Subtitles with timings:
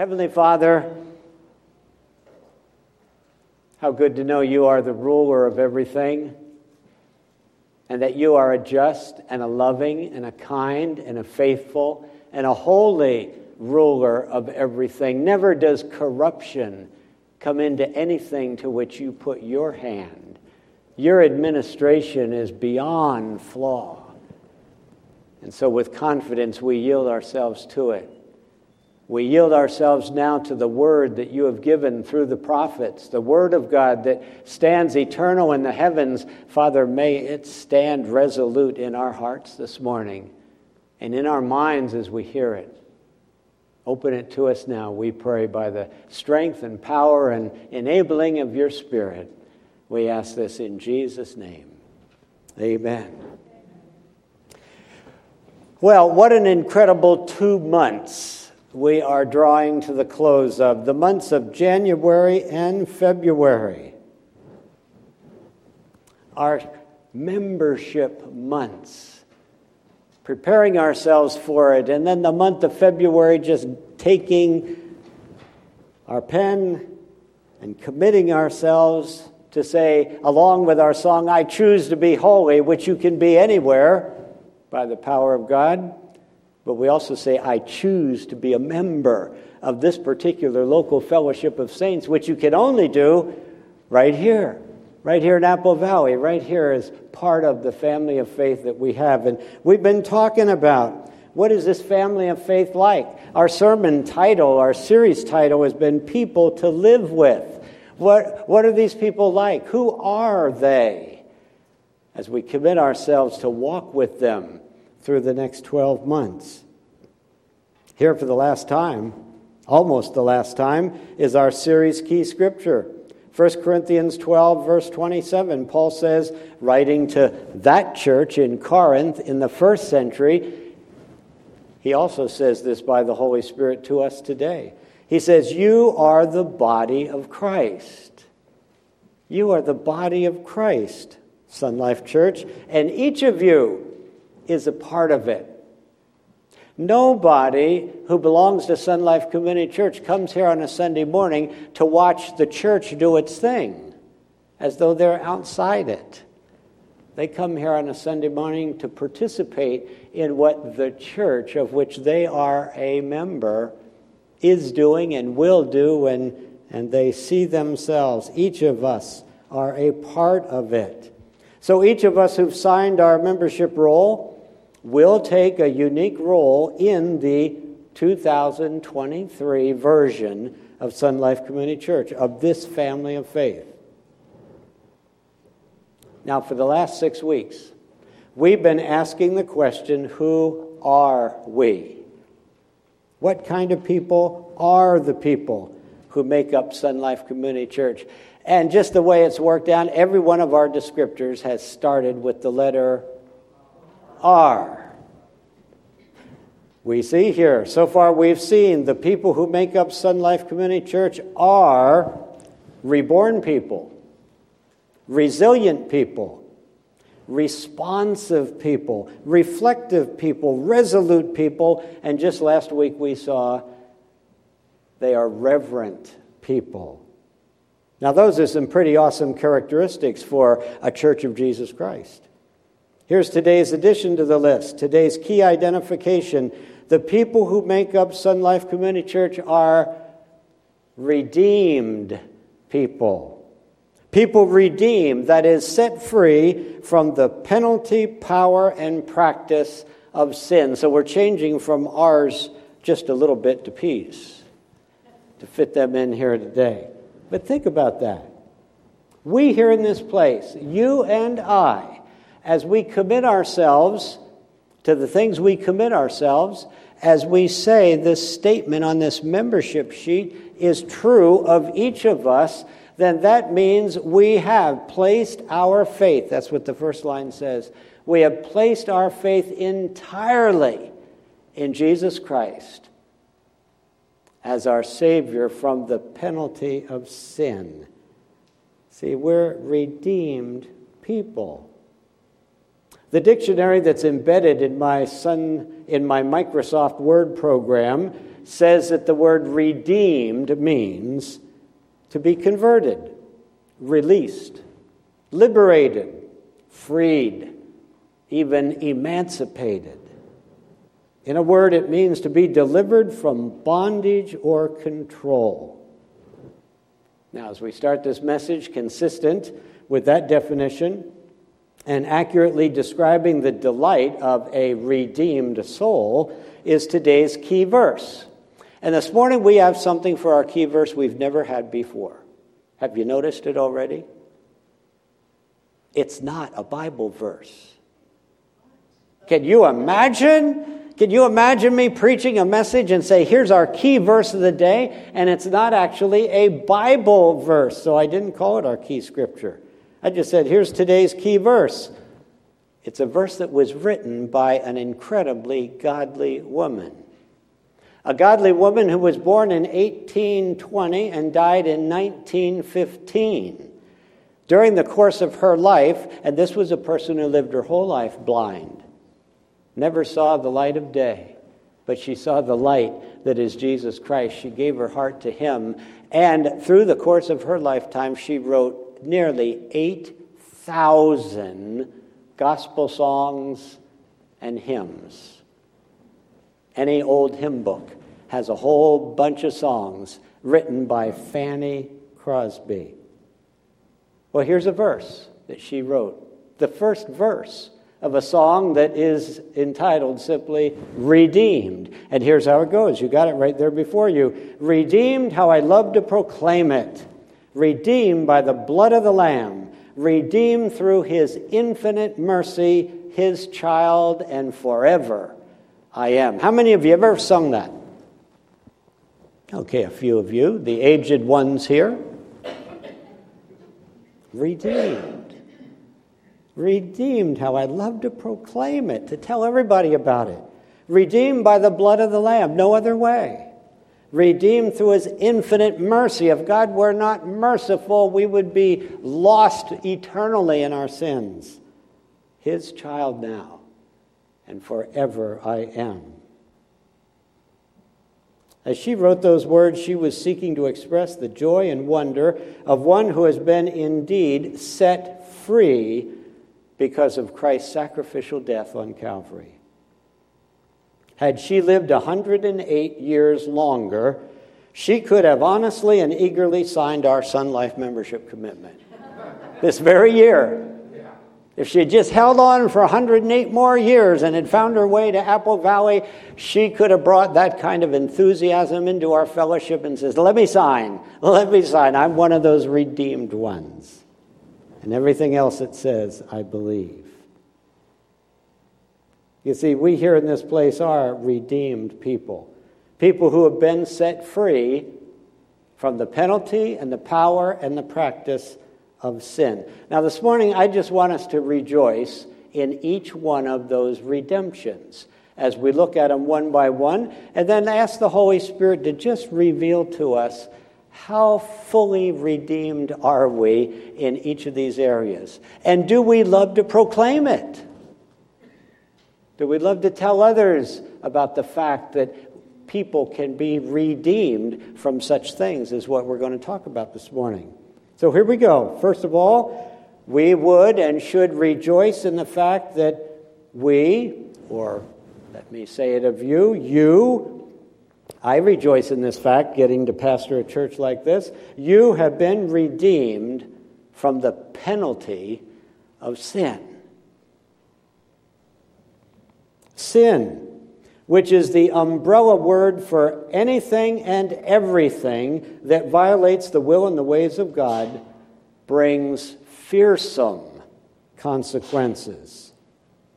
[0.00, 0.96] Heavenly Father,
[3.82, 6.34] how good to know you are the ruler of everything
[7.90, 12.10] and that you are a just and a loving and a kind and a faithful
[12.32, 15.22] and a holy ruler of everything.
[15.22, 16.88] Never does corruption
[17.38, 20.38] come into anything to which you put your hand.
[20.96, 24.14] Your administration is beyond flaw.
[25.42, 28.19] And so, with confidence, we yield ourselves to it.
[29.10, 33.20] We yield ourselves now to the word that you have given through the prophets, the
[33.20, 36.24] word of God that stands eternal in the heavens.
[36.46, 40.30] Father, may it stand resolute in our hearts this morning
[41.00, 42.80] and in our minds as we hear it.
[43.84, 48.54] Open it to us now, we pray, by the strength and power and enabling of
[48.54, 49.28] your Spirit.
[49.88, 51.68] We ask this in Jesus' name.
[52.60, 53.12] Amen.
[55.80, 58.39] Well, what an incredible two months
[58.72, 63.94] we are drawing to the close of the months of January and February.
[66.36, 66.62] Our
[67.12, 69.24] membership months,
[70.22, 73.66] preparing ourselves for it, and then the month of February just
[73.98, 74.96] taking
[76.06, 76.96] our pen
[77.60, 82.86] and committing ourselves to say, along with our song, I choose to be holy, which
[82.86, 84.14] you can be anywhere
[84.70, 85.94] by the power of God.
[86.70, 91.58] But we also say, I choose to be a member of this particular local fellowship
[91.58, 93.34] of saints, which you can only do
[93.88, 94.62] right here,
[95.02, 98.78] right here in Apple Valley, right here as part of the family of faith that
[98.78, 99.26] we have.
[99.26, 103.08] And we've been talking about what is this family of faith like?
[103.34, 107.66] Our sermon title, our series title has been People to Live With.
[107.96, 109.66] What, what are these people like?
[109.66, 111.24] Who are they?
[112.14, 114.60] As we commit ourselves to walk with them
[115.02, 116.62] through the next 12 months.
[117.94, 119.12] Here for the last time,
[119.66, 122.90] almost the last time, is our series key scripture.
[123.36, 129.48] 1 Corinthians 12, verse 27, Paul says, writing to that church in Corinth in the
[129.48, 130.52] first century,
[131.80, 134.74] he also says this by the Holy Spirit to us today.
[135.06, 138.24] He says, You are the body of Christ.
[139.28, 141.16] You are the body of Christ,
[141.48, 143.89] Sun Life Church, and each of you
[144.46, 145.46] is a part of it.
[146.76, 151.84] Nobody who belongs to Sun Life Community Church comes here on a Sunday morning to
[151.84, 153.94] watch the church do its thing
[154.58, 156.22] as though they're outside it.
[157.16, 161.98] They come here on a Sunday morning to participate in what the church of which
[161.98, 163.72] they are a member
[164.40, 166.32] is doing and will do, and,
[166.70, 171.14] and they see themselves, each of us, are a part of it.
[171.60, 174.30] So each of us who've signed our membership roll,
[174.82, 177.56] will take a unique role in the
[177.94, 183.66] 2023 version of Sun Life Community Church, of this family of faith.
[186.24, 187.72] Now, for the last six weeks,
[188.34, 191.96] we've been asking the question who are we?
[193.18, 195.74] What kind of people are the people
[196.10, 198.06] who make up Sun Life Community Church?
[198.50, 202.42] And just the way it's worked out, every one of our descriptors has started with
[202.42, 203.04] the letter
[204.20, 204.92] R.
[206.82, 210.84] We see here, so far we've seen the people who make up Sun Life Community
[210.84, 212.18] Church are
[212.82, 213.96] reborn people,
[215.06, 216.42] resilient people,
[217.28, 223.62] responsive people, reflective people, resolute people, and just last week we saw
[224.98, 227.06] they are reverent people.
[228.00, 232.26] Now, those are some pretty awesome characteristics for a church of Jesus Christ.
[233.06, 236.52] Here's today's addition to the list, today's key identification.
[236.88, 239.94] The people who make up Sun Life Community Church are
[240.96, 242.18] redeemed
[242.70, 243.36] people.
[244.12, 250.74] People redeemed, that is, set free from the penalty, power, and practice of sin.
[250.74, 252.48] So we're changing from ours
[252.82, 254.42] just a little bit to peace
[255.40, 256.88] to fit them in here today.
[257.30, 258.26] But think about that.
[259.24, 262.00] We here in this place, you and I,
[262.44, 264.18] as we commit ourselves
[264.82, 266.66] to the things we commit ourselves,
[267.02, 272.64] as we say this statement on this membership sheet is true of each of us,
[272.96, 276.28] then that means we have placed our faith.
[276.28, 277.70] That's what the first line says.
[278.04, 280.90] We have placed our faith entirely
[281.54, 282.89] in Jesus Christ
[284.42, 287.86] as our Savior from the penalty of sin.
[288.90, 290.68] See, we're redeemed
[291.02, 291.70] people.
[293.10, 298.14] The dictionary that's embedded in my son in my Microsoft Word program
[298.44, 301.40] says that the word redeemed means
[302.10, 303.14] to be converted,
[303.78, 304.62] released,
[305.30, 306.28] liberated,
[306.68, 307.52] freed,
[308.28, 309.98] even emancipated.
[311.24, 315.76] In a word, it means to be delivered from bondage or control.
[317.32, 319.52] Now, as we start this message consistent
[319.88, 321.12] with that definition
[321.86, 328.26] and accurately describing the delight of a redeemed soul, is today's key verse.
[328.82, 332.22] And this morning we have something for our key verse we've never had before.
[332.76, 334.04] Have you noticed it already?
[335.94, 337.74] It's not a Bible verse.
[339.26, 340.79] Can you imagine?
[341.00, 344.52] Can you imagine me preaching a message and say, here's our key verse of the
[344.52, 349.00] day, and it's not actually a Bible verse, so I didn't call it our key
[349.00, 349.62] scripture.
[350.02, 351.90] I just said, here's today's key verse.
[352.84, 356.92] It's a verse that was written by an incredibly godly woman.
[358.04, 363.70] A godly woman who was born in 1820 and died in 1915.
[364.48, 367.86] During the course of her life, and this was a person who lived her whole
[367.86, 368.79] life blind
[369.80, 371.34] never saw the light of day,
[371.86, 374.36] but she saw the light that is Jesus Christ.
[374.36, 375.76] She gave her heart to Him,
[376.12, 381.90] and through the course of her lifetime, she wrote nearly 8,000
[382.36, 383.78] gospel songs
[384.40, 385.38] and hymns.
[386.76, 387.90] Any old hymn book
[388.28, 392.94] has a whole bunch of songs written by Fanny Crosby.
[394.32, 396.58] Well, here's a verse that she wrote.
[396.58, 397.70] The first verse
[398.02, 401.94] of a song that is entitled simply Redeemed.
[402.10, 403.00] And here's how it goes.
[403.00, 404.56] You got it right there before you.
[404.58, 407.06] Redeemed, how I love to proclaim it.
[407.54, 409.70] Redeemed by the blood of the Lamb.
[409.96, 415.34] Redeemed through his infinite mercy, his child, and forever
[415.92, 416.38] I am.
[416.38, 417.70] How many of you have ever sung that?
[419.52, 421.98] Okay, a few of you, the aged ones here.
[424.32, 425.19] Redeemed
[426.60, 430.42] Redeemed, how I love to proclaim it, to tell everybody about it.
[430.88, 433.50] Redeemed by the blood of the Lamb, no other way.
[434.12, 436.28] Redeemed through his infinite mercy.
[436.28, 441.60] If God were not merciful, we would be lost eternally in our sins.
[442.40, 443.60] His child now,
[444.46, 446.12] and forever I am.
[448.66, 452.80] As she wrote those words, she was seeking to express the joy and wonder of
[452.80, 456.16] one who has been indeed set free
[456.80, 459.52] because of Christ's sacrificial death on Calvary.
[461.16, 464.18] Had she lived 108 years longer,
[464.72, 468.80] she could have honestly and eagerly signed our Sun Life membership commitment
[469.60, 470.74] this very year.
[471.54, 475.10] If she had just held on for 108 more years and had found her way
[475.10, 476.02] to Apple Valley,
[476.36, 480.46] she could have brought that kind of enthusiasm into our fellowship and says, Let me
[480.46, 481.94] sign, let me sign.
[481.94, 483.99] I'm one of those redeemed ones.
[484.82, 487.06] And everything else it says, I believe.
[489.44, 492.54] You see, we here in this place are redeemed people,
[492.98, 494.86] people who have been set free
[495.76, 498.56] from the penalty and the power and the practice
[499.00, 499.64] of sin.
[499.90, 505.06] Now, this morning, I just want us to rejoice in each one of those redemptions
[505.38, 508.92] as we look at them one by one, and then ask the Holy Spirit to
[508.92, 510.48] just reveal to us
[510.90, 515.40] how fully redeemed are we in each of these areas?
[515.64, 517.64] And do we love to proclaim it?
[519.38, 525.00] Do we love to tell others about the fact that people can be redeemed from
[525.00, 527.52] such things, is what we're going to talk about this morning.
[527.96, 528.78] So here we go.
[528.80, 533.00] First of all, we would and should rejoice in the fact that
[533.52, 534.14] we,
[534.48, 534.84] or
[535.34, 537.39] let me say it of you, you
[538.22, 541.30] I rejoice in this fact, getting to pastor a church like this.
[541.56, 543.46] You have been redeemed
[543.92, 545.42] from the penalty
[546.00, 546.60] of sin.
[549.74, 550.60] Sin,
[551.06, 557.02] which is the umbrella word for anything and everything that violates the will and the
[557.02, 558.02] ways of God,
[558.66, 560.62] brings fearsome
[561.16, 562.52] consequences.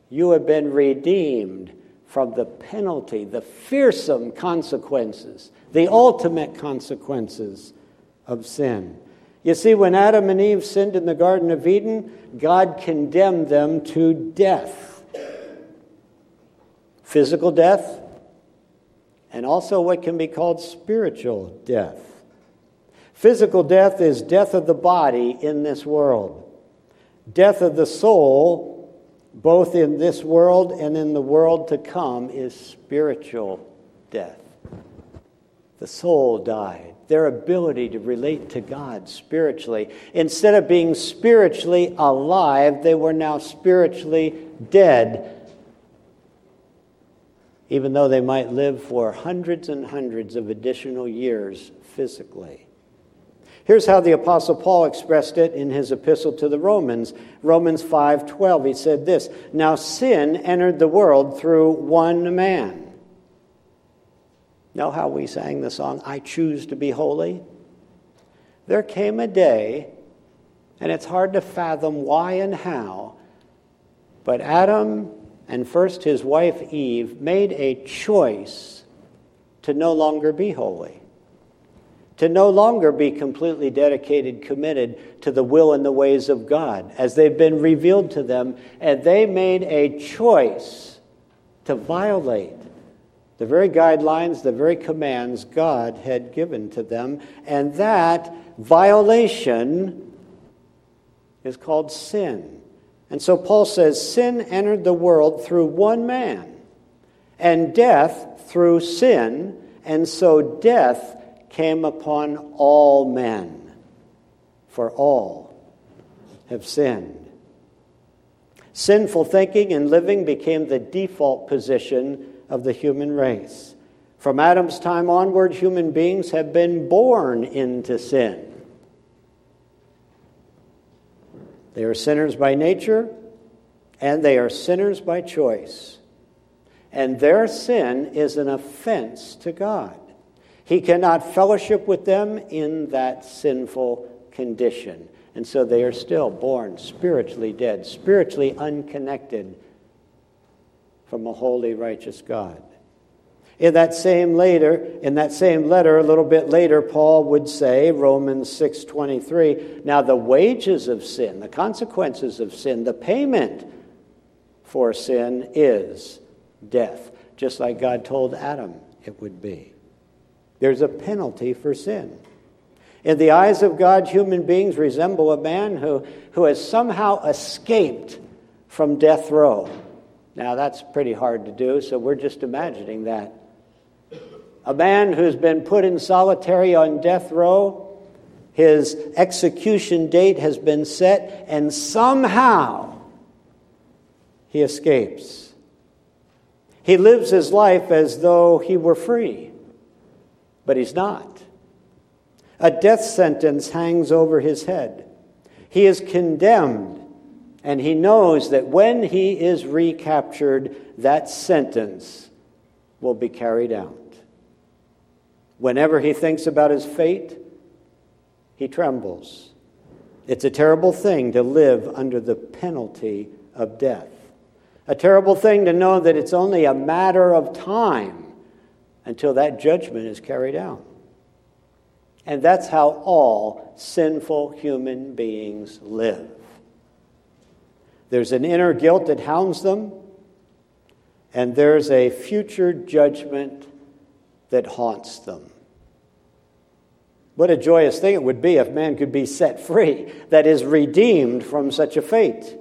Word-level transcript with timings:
You 0.08 0.30
have 0.30 0.46
been 0.46 0.72
redeemed 0.72 1.72
from 2.06 2.34
the 2.34 2.44
penalty, 2.44 3.24
the 3.24 3.40
fearsome 3.40 4.32
consequences, 4.32 5.50
the 5.72 5.88
ultimate 5.88 6.56
consequences 6.56 7.72
of 8.26 8.46
sin. 8.46 8.98
You 9.42 9.54
see, 9.54 9.74
when 9.74 9.94
Adam 9.94 10.30
and 10.30 10.40
Eve 10.40 10.64
sinned 10.64 10.96
in 10.96 11.06
the 11.06 11.14
Garden 11.14 11.50
of 11.50 11.66
Eden, 11.66 12.12
God 12.38 12.80
condemned 12.82 13.48
them 13.48 13.84
to 13.86 14.14
death 14.14 14.94
physical 17.14 17.52
death, 17.52 18.00
and 19.32 19.46
also 19.46 19.80
what 19.80 20.02
can 20.02 20.18
be 20.18 20.26
called 20.26 20.60
spiritual 20.60 21.46
death. 21.64 22.00
Physical 23.12 23.62
death 23.62 24.00
is 24.00 24.20
death 24.20 24.52
of 24.52 24.66
the 24.66 24.74
body 24.74 25.38
in 25.40 25.62
this 25.62 25.86
world, 25.86 26.42
death 27.32 27.60
of 27.60 27.76
the 27.76 27.86
soul 27.86 28.73
both 29.34 29.74
in 29.74 29.98
this 29.98 30.22
world 30.22 30.72
and 30.72 30.96
in 30.96 31.12
the 31.12 31.20
world 31.20 31.68
to 31.68 31.78
come, 31.78 32.30
is 32.30 32.54
spiritual 32.54 33.68
death. 34.10 34.40
The 35.80 35.86
soul 35.88 36.38
died, 36.38 36.94
their 37.08 37.26
ability 37.26 37.90
to 37.90 37.98
relate 37.98 38.50
to 38.50 38.60
God 38.60 39.08
spiritually. 39.08 39.90
Instead 40.14 40.54
of 40.54 40.68
being 40.68 40.94
spiritually 40.94 41.94
alive, 41.98 42.82
they 42.82 42.94
were 42.94 43.12
now 43.12 43.38
spiritually 43.38 44.34
dead, 44.70 45.50
even 47.68 47.92
though 47.92 48.08
they 48.08 48.20
might 48.20 48.52
live 48.52 48.82
for 48.82 49.12
hundreds 49.12 49.68
and 49.68 49.84
hundreds 49.84 50.36
of 50.36 50.48
additional 50.48 51.08
years 51.08 51.72
physically. 51.82 52.63
Here's 53.64 53.86
how 53.86 54.00
the 54.00 54.12
apostle 54.12 54.54
Paul 54.54 54.84
expressed 54.84 55.38
it 55.38 55.54
in 55.54 55.70
his 55.70 55.90
epistle 55.90 56.32
to 56.34 56.48
the 56.50 56.58
Romans. 56.58 57.14
Romans 57.42 57.82
5:12. 57.82 58.66
He 58.66 58.74
said 58.74 59.06
this, 59.06 59.30
"Now 59.54 59.74
sin 59.74 60.36
entered 60.36 60.78
the 60.78 60.88
world 60.88 61.38
through 61.38 61.70
one 61.72 62.36
man." 62.36 62.92
Know 64.74 64.90
how 64.90 65.08
we 65.08 65.26
sang 65.26 65.62
the 65.62 65.70
song 65.70 66.02
I 66.04 66.18
choose 66.18 66.66
to 66.66 66.76
be 66.76 66.90
holy? 66.90 67.42
There 68.66 68.82
came 68.82 69.18
a 69.18 69.26
day, 69.26 69.88
and 70.78 70.92
it's 70.92 71.06
hard 71.06 71.32
to 71.32 71.40
fathom 71.40 72.04
why 72.04 72.32
and 72.32 72.54
how, 72.54 73.14
but 74.24 74.42
Adam 74.42 75.10
and 75.48 75.66
first 75.66 76.04
his 76.04 76.22
wife 76.22 76.72
Eve 76.72 77.20
made 77.20 77.52
a 77.52 77.82
choice 77.84 78.84
to 79.62 79.72
no 79.72 79.92
longer 79.92 80.32
be 80.32 80.50
holy 80.50 81.00
to 82.16 82.28
no 82.28 82.48
longer 82.48 82.92
be 82.92 83.10
completely 83.10 83.70
dedicated, 83.70 84.42
committed 84.42 85.22
to 85.22 85.32
the 85.32 85.42
will 85.42 85.72
and 85.72 85.84
the 85.84 85.92
ways 85.92 86.28
of 86.28 86.46
God 86.46 86.92
as 86.96 87.14
they've 87.14 87.36
been 87.36 87.60
revealed 87.60 88.12
to 88.12 88.22
them, 88.22 88.56
and 88.80 89.02
they 89.02 89.26
made 89.26 89.62
a 89.64 89.98
choice 89.98 91.00
to 91.64 91.74
violate 91.74 92.52
the 93.38 93.46
very 93.46 93.68
guidelines, 93.68 94.42
the 94.42 94.52
very 94.52 94.76
commands 94.76 95.44
God 95.44 95.96
had 95.98 96.32
given 96.32 96.70
to 96.70 96.82
them, 96.84 97.20
and 97.46 97.74
that 97.74 98.32
violation 98.58 100.12
is 101.42 101.56
called 101.56 101.90
sin. 101.90 102.60
And 103.10 103.20
so 103.20 103.36
Paul 103.36 103.64
says 103.64 104.12
sin 104.12 104.40
entered 104.40 104.84
the 104.84 104.92
world 104.92 105.44
through 105.44 105.66
one 105.66 106.06
man, 106.06 106.56
and 107.38 107.74
death 107.74 108.44
through 108.46 108.80
sin, 108.80 109.60
and 109.84 110.08
so 110.08 110.40
death 110.60 111.20
came 111.54 111.84
upon 111.84 112.36
all 112.56 113.12
men, 113.12 113.72
for 114.68 114.90
all 114.90 115.54
have 116.50 116.66
sinned. 116.66 117.30
Sinful 118.72 119.26
thinking 119.26 119.72
and 119.72 119.88
living 119.88 120.24
became 120.24 120.66
the 120.66 120.80
default 120.80 121.46
position 121.46 122.26
of 122.48 122.64
the 122.64 122.72
human 122.72 123.12
race. 123.12 123.76
From 124.18 124.40
Adam's 124.40 124.80
time 124.80 125.08
onward, 125.08 125.54
human 125.54 125.92
beings 125.92 126.32
have 126.32 126.52
been 126.52 126.88
born 126.88 127.44
into 127.44 128.00
sin. 128.00 128.50
They 131.74 131.84
are 131.84 131.94
sinners 131.94 132.34
by 132.34 132.56
nature, 132.56 133.14
and 134.00 134.24
they 134.24 134.38
are 134.38 134.50
sinners 134.50 135.00
by 135.00 135.20
choice. 135.20 135.98
And 136.90 137.20
their 137.20 137.46
sin 137.46 138.06
is 138.06 138.36
an 138.36 138.48
offense 138.48 139.36
to 139.36 139.52
God. 139.52 140.00
He 140.64 140.80
cannot 140.80 141.34
fellowship 141.34 141.86
with 141.86 142.04
them 142.04 142.38
in 142.38 142.90
that 142.90 143.24
sinful 143.24 144.10
condition. 144.32 145.08
And 145.34 145.46
so 145.46 145.64
they 145.64 145.82
are 145.82 145.92
still 145.92 146.30
born 146.30 146.78
spiritually 146.78 147.52
dead, 147.52 147.86
spiritually 147.86 148.56
unconnected 148.56 149.56
from 151.06 151.26
a 151.26 151.32
holy, 151.32 151.74
righteous 151.74 152.22
God. 152.22 152.62
In 153.58 153.74
that 153.74 153.94
same 153.94 154.34
later, 154.34 154.74
in 155.02 155.14
that 155.14 155.32
same 155.32 155.68
letter, 155.68 155.98
a 155.98 156.02
little 156.02 156.24
bit 156.24 156.48
later, 156.48 156.82
Paul 156.82 157.24
would 157.24 157.48
say, 157.48 157.92
Romans 157.92 158.50
6:23, 158.50 159.84
now 159.84 160.02
the 160.02 160.16
wages 160.16 160.88
of 160.88 161.04
sin, 161.04 161.40
the 161.40 161.48
consequences 161.48 162.40
of 162.40 162.52
sin, 162.52 162.84
the 162.84 162.94
payment 162.94 163.64
for 164.64 164.92
sin 164.92 165.50
is 165.54 166.18
death, 166.68 167.12
just 167.36 167.60
like 167.60 167.78
God 167.78 168.04
told 168.04 168.34
Adam 168.34 168.74
it 169.04 169.20
would 169.20 169.40
be. 169.40 169.73
There's 170.64 170.80
a 170.80 170.88
penalty 170.88 171.52
for 171.52 171.74
sin. 171.74 172.18
In 173.04 173.18
the 173.18 173.32
eyes 173.32 173.62
of 173.62 173.76
God, 173.76 174.08
human 174.08 174.46
beings 174.46 174.78
resemble 174.78 175.30
a 175.30 175.36
man 175.36 175.76
who, 175.76 176.06
who 176.32 176.44
has 176.44 176.66
somehow 176.66 177.22
escaped 177.24 178.18
from 178.68 178.98
death 178.98 179.30
row. 179.30 179.68
Now, 180.34 180.54
that's 180.54 180.82
pretty 180.82 181.12
hard 181.12 181.44
to 181.44 181.52
do, 181.52 181.82
so 181.82 181.98
we're 181.98 182.14
just 182.14 182.42
imagining 182.42 183.04
that. 183.04 183.34
A 184.64 184.72
man 184.72 185.12
who's 185.12 185.36
been 185.36 185.60
put 185.60 185.84
in 185.84 185.98
solitary 185.98 186.74
on 186.74 187.02
death 187.02 187.30
row, 187.30 187.98
his 188.54 188.96
execution 189.18 190.08
date 190.08 190.38
has 190.38 190.56
been 190.56 190.86
set, 190.86 191.44
and 191.46 191.74
somehow 191.74 193.00
he 194.48 194.62
escapes. 194.62 195.52
He 196.82 196.96
lives 196.96 197.28
his 197.28 197.52
life 197.52 197.90
as 197.90 198.20
though 198.20 198.56
he 198.56 198.78
were 198.78 198.94
free 198.94 199.50
but 200.66 200.76
he's 200.76 200.94
not. 200.94 201.42
A 202.60 202.70
death 202.70 203.02
sentence 203.02 203.70
hangs 203.70 204.10
over 204.12 204.40
his 204.40 204.64
head. 204.64 205.08
He 205.68 205.86
is 205.86 206.00
condemned, 206.00 207.00
and 207.62 207.80
he 207.80 207.94
knows 207.94 208.50
that 208.50 208.68
when 208.68 209.02
he 209.02 209.32
is 209.32 209.66
recaptured, 209.66 210.76
that 210.98 211.28
sentence 211.28 212.30
will 213.00 213.14
be 213.14 213.28
carried 213.28 213.72
out. 213.72 213.98
Whenever 215.58 216.00
he 216.00 216.12
thinks 216.12 216.46
about 216.46 216.70
his 216.70 216.84
fate, 216.84 217.36
he 218.56 218.68
trembles. 218.68 219.50
It's 220.26 220.44
a 220.44 220.50
terrible 220.50 220.92
thing 220.92 221.32
to 221.32 221.42
live 221.42 221.90
under 221.94 222.20
the 222.20 222.34
penalty 222.34 223.28
of 223.54 223.78
death. 223.78 224.08
A 224.86 224.94
terrible 224.94 225.34
thing 225.34 225.64
to 225.64 225.72
know 225.72 226.00
that 226.00 226.16
it's 226.16 226.32
only 226.32 226.64
a 226.64 226.74
matter 226.74 227.34
of 227.34 227.52
time 227.52 228.23
until 229.04 229.34
that 229.34 229.60
judgment 229.60 230.06
is 230.06 230.20
carried 230.20 230.54
out. 230.54 230.84
And 232.26 232.42
that's 232.42 232.68
how 232.68 232.90
all 233.04 233.74
sinful 233.76 234.52
human 234.52 235.14
beings 235.14 235.80
live. 235.82 236.30
There's 238.10 238.32
an 238.32 238.44
inner 238.44 238.72
guilt 238.72 239.06
that 239.06 239.20
hounds 239.20 239.62
them, 239.62 239.92
and 241.32 241.54
there's 241.54 241.90
a 241.90 242.10
future 242.10 242.72
judgment 242.72 243.66
that 244.50 244.66
haunts 244.66 245.18
them. 245.18 245.50
What 247.34 247.50
a 247.50 247.56
joyous 247.56 247.98
thing 247.98 248.14
it 248.14 248.22
would 248.22 248.40
be 248.40 248.56
if 248.56 248.70
man 248.70 248.96
could 248.96 249.10
be 249.10 249.26
set 249.26 249.58
free, 249.58 250.12
that 250.30 250.46
is, 250.46 250.62
redeemed 250.64 251.44
from 251.44 251.72
such 251.72 251.96
a 251.96 252.02
fate. 252.02 252.56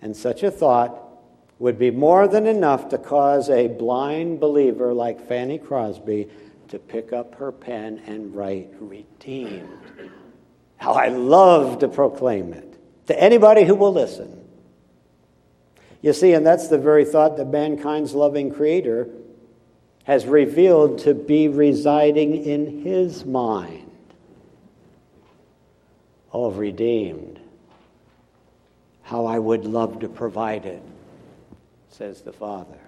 And 0.00 0.16
such 0.16 0.42
a 0.42 0.50
thought 0.50 1.03
would 1.58 1.78
be 1.78 1.90
more 1.90 2.26
than 2.26 2.46
enough 2.46 2.88
to 2.88 2.98
cause 2.98 3.48
a 3.48 3.68
blind 3.68 4.40
believer 4.40 4.92
like 4.92 5.26
Fanny 5.28 5.58
Crosby 5.58 6.28
to 6.68 6.78
pick 6.78 7.12
up 7.12 7.36
her 7.36 7.52
pen 7.52 8.02
and 8.06 8.34
write, 8.34 8.72
Redeemed. 8.80 9.68
How 10.76 10.92
I 10.92 11.08
love 11.08 11.78
to 11.80 11.88
proclaim 11.88 12.52
it 12.52 12.78
to 13.06 13.20
anybody 13.20 13.64
who 13.64 13.74
will 13.74 13.92
listen. 13.92 14.40
You 16.02 16.12
see, 16.12 16.32
and 16.32 16.44
that's 16.44 16.68
the 16.68 16.78
very 16.78 17.04
thought 17.04 17.36
that 17.36 17.46
mankind's 17.46 18.14
loving 18.14 18.52
Creator 18.52 19.08
has 20.04 20.26
revealed 20.26 20.98
to 20.98 21.14
be 21.14 21.48
residing 21.48 22.44
in 22.44 22.82
his 22.82 23.24
mind. 23.24 23.90
Oh, 26.32 26.50
redeemed. 26.50 27.40
How 29.02 29.24
I 29.24 29.38
would 29.38 29.64
love 29.64 30.00
to 30.00 30.08
provide 30.08 30.66
it 30.66 30.82
says 31.94 32.22
the 32.22 32.32
Father. 32.32 32.80